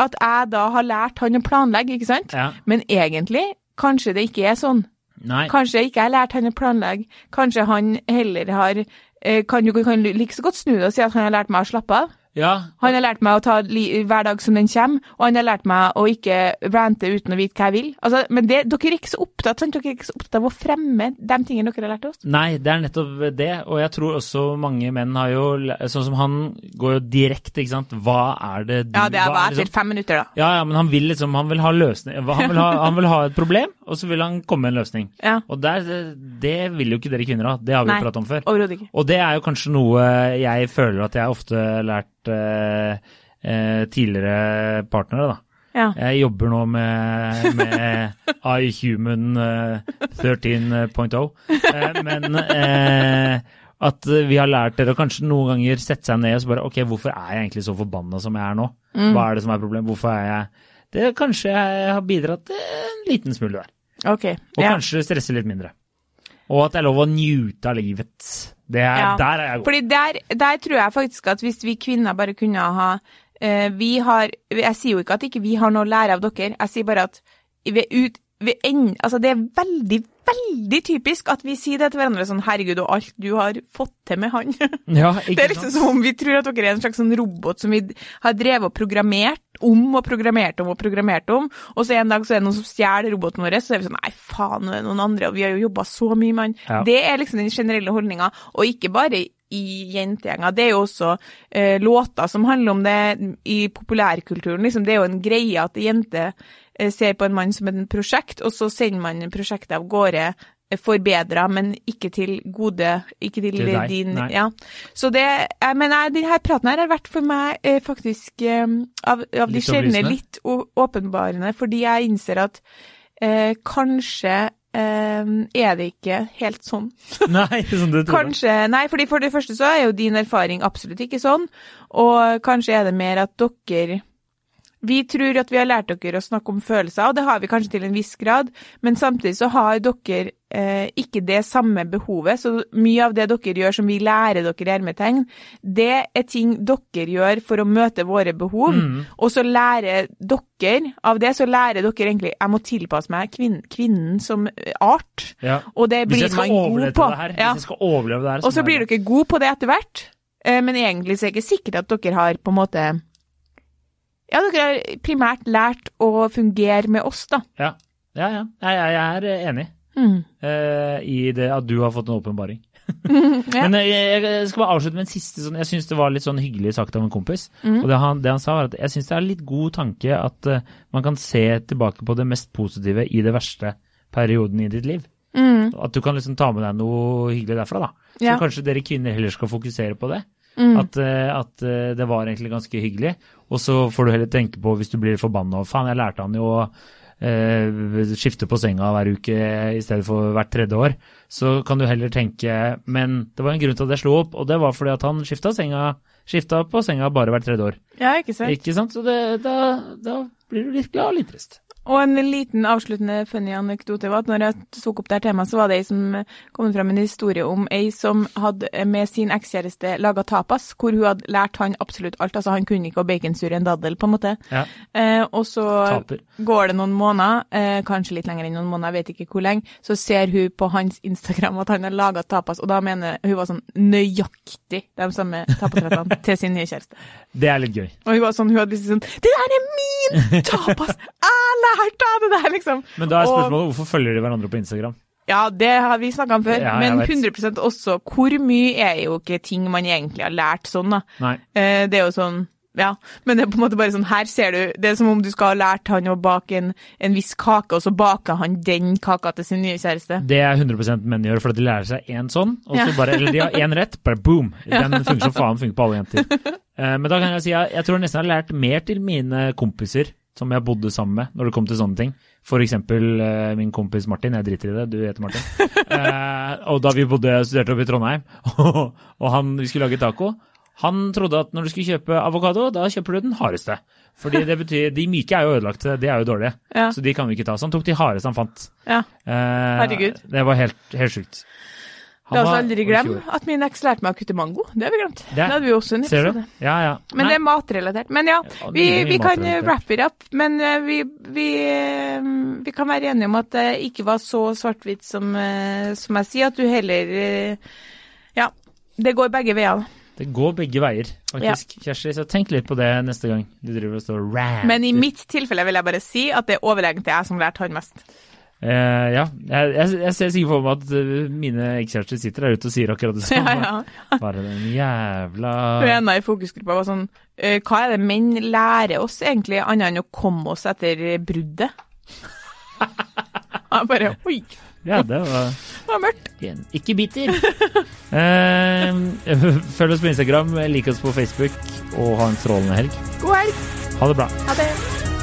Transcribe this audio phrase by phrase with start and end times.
[0.00, 2.34] at jeg da har lært han å planlegge, ikke sant?
[2.34, 2.52] ja.
[2.66, 3.44] Men egentlig,
[3.80, 4.84] kanskje det ikke er sånn.
[5.24, 5.46] Nei.
[5.48, 7.06] Kanskje jeg ikke har lært han å planlegge.
[7.32, 11.02] Kanskje han heller har eh, Kan jo kan like så godt snu det og si
[11.04, 12.10] at han har lært meg å slappe av.
[12.34, 12.52] Ja.
[12.82, 15.66] Han har lært meg å ta hver dag som den kommer, og han har lært
[15.70, 16.38] meg å ikke
[16.74, 17.90] rante uten å vite hva jeg vil.
[18.02, 19.76] Altså, men det, dere er ikke så opptatt sant?
[19.76, 22.18] Dere er ikke så opptatt av å fremme de tingene dere har lært oss.
[22.24, 26.14] Nei, det er nettopp det, og jeg tror også mange menn har jo Sånn som
[26.18, 26.34] han
[26.80, 27.92] går jo direkte, ikke sant.
[28.04, 30.24] Hva er det du Ja, det hva er etter liksom- fem minutter, da.
[30.36, 33.34] Ja, ja, men han vil liksom Han vil ha løsning Han han vil ha et
[33.36, 35.08] problem, og så vil han komme med en løsning.
[35.22, 35.84] Ja, Og der,
[36.42, 37.56] det vil jo ikke dere kvinner ha.
[37.60, 37.98] Det har vi Nei.
[38.00, 38.44] jo pratet om før.
[38.74, 38.88] Ikke.
[38.92, 40.04] Og det er jo kanskje noe
[40.40, 43.10] jeg føler at jeg ofte har lært eh,
[43.44, 45.40] eh, tidligere partnere, da.
[45.74, 45.88] Ja.
[45.98, 53.40] Jeg jobber nå med, med iHuman eh, 13.0, eh, men eh,
[53.84, 56.62] at vi har lært dere å kanskje noen ganger sette seg ned og så bare
[56.68, 58.68] Ok, hvorfor er jeg egentlig så forbanna som jeg er nå?
[58.94, 59.10] Mm.
[59.16, 59.90] Hva er det som er problemet?
[59.90, 63.73] Hvorfor er jeg det, Kanskje jeg har bidratt en liten smule der.
[64.04, 64.24] Ok.
[64.58, 64.74] Og Ja.
[64.74, 65.70] kanskje stresse litt mindre.
[66.50, 68.54] Og at det er lov å njute av livet.
[68.68, 69.16] Det er, Ja.
[69.16, 69.64] Der er jeg god.
[69.64, 72.90] Fordi der, der tror jeg faktisk at hvis vi kvinner bare kunne ha
[73.42, 76.20] uh, Vi har Jeg sier jo ikke at ikke vi har noe å lære av
[76.20, 77.20] dere, jeg sier bare at
[77.66, 82.26] ved ut, en, altså det er veldig, veldig typisk at vi sier det til hverandre
[82.28, 84.52] sånn Herregud, og alt du har fått til med han.
[85.00, 87.62] Ja, Det er liksom som om vi tror at dere er en slags sånn robot
[87.62, 87.82] som vi
[88.24, 92.26] har drevet og programmert om og programmert om og programmert om, og så en dag
[92.26, 94.74] så er det noen som stjeler roboten vår, så er vi sånn Nei, faen, nå
[94.74, 96.58] er det noen andre, og vi har jo jobba så mye, mann.
[96.66, 96.82] Ja.
[96.86, 99.22] Det er liksom den generelle holdninga, og ikke bare
[99.54, 99.62] i
[99.94, 100.54] jentegjenger.
[100.56, 101.14] Det er jo også
[101.50, 104.64] eh, låter som handler om det i populærkulturen.
[104.66, 106.32] Liksom, det er jo en greie at jenter
[106.90, 110.80] ser på en mann som et prosjekt, og så sender man prosjektet av gårde eh,
[110.80, 114.30] forbedra, men ikke til gode Ikke til, Til deg, din nei.
[114.34, 114.48] Ja.
[114.94, 115.26] Så det
[115.62, 118.66] Men mener, denne praten her har vært for meg eh, faktisk eh,
[119.06, 122.60] av, av de sjeldne litt åpenbarende, fordi jeg innser at
[123.22, 124.34] eh, kanskje
[124.74, 126.90] eh, er det ikke helt sånn.
[127.38, 128.10] Nei, som du tror.
[128.16, 131.46] Kanskje, nei, fordi For det første så er jo din erfaring absolutt ikke sånn,
[131.94, 134.02] og kanskje er det mer at dere
[134.84, 137.50] Vi tror at vi har lært dere å snakke om følelser, og det har vi
[137.50, 138.50] kanskje til en viss grad,
[138.84, 142.40] men samtidig så har dere eh, ikke det samme behovet.
[142.42, 145.22] Så mye av det dere gjør som vi lærer dere i hermetegn,
[145.62, 148.76] det er ting dere gjør for å møte våre behov.
[148.76, 149.00] Mm.
[149.18, 153.62] Og så lærer dere av det, så lærer dere egentlig Jeg må tilpasse meg kvinnen,
[153.68, 154.46] kvinnen som
[154.80, 155.34] art.
[155.44, 155.60] Ja.
[155.74, 157.08] Og det blir man god på.
[157.14, 157.52] her, Ja.
[157.52, 160.08] hvis jeg skal overleve det her Og så blir dere gode på det etter hvert,
[160.44, 163.02] eh, men egentlig så er det ikke sikkert at dere har på en måte
[164.34, 167.40] Ja, dere har primært lært å fungere med oss, da.
[167.60, 167.72] Ja,
[168.18, 168.28] ja.
[168.40, 168.44] ja.
[168.66, 170.24] Jeg, jeg, er enig Mm.
[170.42, 172.58] uh, i det at du har fått en åpenbaring.
[173.54, 173.62] Ja.
[173.68, 176.10] Men eh, jeg, jeg skal bare avslutte med en siste sånn Jeg syns det var
[176.10, 177.46] litt sånn hyggelig sagt av en kompis.
[177.62, 177.78] Mm.
[177.84, 180.18] Og det han, det han sa, var at jeg syns det er litt god tanke
[180.18, 180.58] at uh,
[180.92, 183.76] man kan se tilbake på det mest positive i det verste
[184.14, 185.06] perioden i ditt liv.
[185.38, 185.70] Mm.
[185.78, 187.92] At du kan liksom ta med deg noe hyggelig derfra, da.
[188.18, 188.34] Så Ja.
[188.42, 190.20] kanskje dere kvinner heller skal fokusere på det.
[190.58, 190.76] Mm.
[190.82, 193.14] At, eh, at eh, det var egentlig ganske hyggelig.
[193.50, 196.36] Og så får du heller tenke på, hvis du blir forbanna faen, jeg lærte han
[196.38, 196.60] jo å
[197.24, 199.36] eh, skifte på senga hver uke
[199.78, 200.96] i stedet for hvert tredje år,
[201.28, 204.38] så kan du heller tenke Men det var en grunn til at jeg slo opp,
[204.38, 205.84] og det var fordi at han skifta, senga,
[206.28, 207.82] skifta på senga bare hvert tredje år.
[208.00, 208.54] ja, ikke sant.
[208.54, 208.94] Ikke sant?
[208.94, 209.58] Så det, da,
[210.04, 211.60] da blir du litt glad og litt trist.
[211.84, 215.50] Og en liten avsluttende funny anekdote var at når jeg tok opp det her temaet,
[215.50, 216.16] så var det ei som
[216.56, 221.04] kom frem en historie om ei som hadde med sin ekskjæreste laga tapas, hvor hun
[221.10, 222.36] hadde lært han absolutt alt.
[222.40, 224.32] Altså han kunne ikke å baconsurre en daddel, på en måte.
[224.50, 224.64] Ja.
[224.96, 226.22] Eh, og så Taper.
[226.40, 229.44] går det noen måneder, eh, kanskje litt lenger enn noen måneder, jeg vet ikke hvor
[229.44, 233.18] lenge, så ser hun på hans Instagram at han har laga tapas, og da mener
[233.24, 236.96] hun var sånn nøyaktig de samme tapasrettene til sin nye kjæreste.
[237.44, 237.88] Det er litt gøy.
[238.06, 240.96] Og hun var sånn, hun hadde lyst til sånn Det der er min tapas!
[241.54, 242.84] Jeg lært av det der, liksom!
[242.98, 244.94] Men da er Og- spørsmålet hvorfor følger de hverandre på Instagram?
[245.28, 249.18] Ja, det har vi snakka om før, Ja, men 100% også hvor mye er jo
[249.20, 251.00] ikke ting man egentlig har lært sånn, da.
[251.20, 251.38] Nei.
[251.56, 252.42] Eh, det er jo sånn
[252.76, 252.88] ja,
[253.24, 255.20] men det er på en måte bare sånn, her ser du, det er som om
[255.22, 258.56] du skal ha lært han å bake en, en viss kake, og så baker han
[258.66, 260.18] den kaka til sin nye kjæreste.
[260.26, 262.96] Det er 100 menn gjør, for at de lærer seg én sånn, og så Ja.
[262.98, 264.52] bare, eller de har én rett, bare boom!
[264.66, 266.26] Den funker som faen, funker på alle jenter.
[266.76, 268.98] Eh, men da kan jeg si at jeg tror jeg nesten har lært mer til
[268.98, 272.14] mine kompiser som jeg bodde sammen med, når det kom til sånne ting.
[272.44, 275.44] For eksempel eh, min kompis Martin, jeg driter i det, du heter Martin.
[275.94, 278.26] uh, og da vi bodde, studerte oppe i Trondheim,
[279.22, 280.34] og han, vi skulle lage taco,
[280.82, 283.76] han trodde at når du skulle kjøpe avokado, da kjøper du den hardeste.
[284.18, 286.54] Fordi det betyr, de myke er jo ødelagte, de er jo dårlige.
[286.74, 286.88] Ja.
[286.94, 287.54] Så de kan vi ikke ta.
[287.58, 288.66] Så han tok de hardeste han fant.
[288.86, 289.00] Ja.
[289.22, 290.18] Eh, Herregud.
[290.34, 291.44] Det var helt, helt sjukt.
[292.32, 294.62] La oss aldri glemme at min eks lærte meg å kutte mango.
[294.72, 295.18] Det har vi glemt.
[295.28, 296.44] Det- Det hadde vi også en episode.
[296.60, 296.98] Ja, ja.
[297.14, 298.08] Men det er matrelatert.
[298.10, 300.24] Men ja, Ja, vi, vi kan wrap it up.
[300.32, 302.20] Men eh, vi, vi, eh,
[302.64, 306.26] vi kan være enige om at det ikke var så svart-hvitt som, eh, som jeg
[306.26, 307.58] sier, at du heller
[308.34, 308.48] Ja,
[308.96, 309.84] det går begge veier.
[310.16, 311.74] Det går begge veier, faktisk.
[311.82, 314.64] Kjersti, så tenk litt på det neste gang du driver og står og.
[314.64, 317.58] Men i mitt tilfelle vil jeg bare si at det er overlegent jeg som lærte
[317.58, 317.92] han mest.
[318.64, 322.54] Eh, ja, jeg, jeg, jeg ser sikkert for meg at eh, mine ekskjærester sitter der
[322.56, 323.56] ute og sier akkurat det Ja, samme.
[323.60, 324.18] ja.
[324.22, 325.50] Bare den jævla
[325.82, 329.90] Hun ene i fokusgruppa var sånn uh, Hva er det menn lærer oss egentlig, annet
[329.92, 331.76] enn å komme oss etter bruddet?
[333.74, 334.40] Jeg bare Oi,
[334.88, 335.52] Ja, det var
[335.84, 336.28] det var mørkt.
[336.80, 337.28] Ikke bitter.
[338.16, 338.88] uh,
[339.76, 341.56] følg oss på Instagram, lik oss på Facebook,
[342.00, 343.00] og ha en strålende helg.
[343.20, 343.66] God helg.
[344.00, 344.30] Ha det bra.
[344.48, 345.13] Ha det.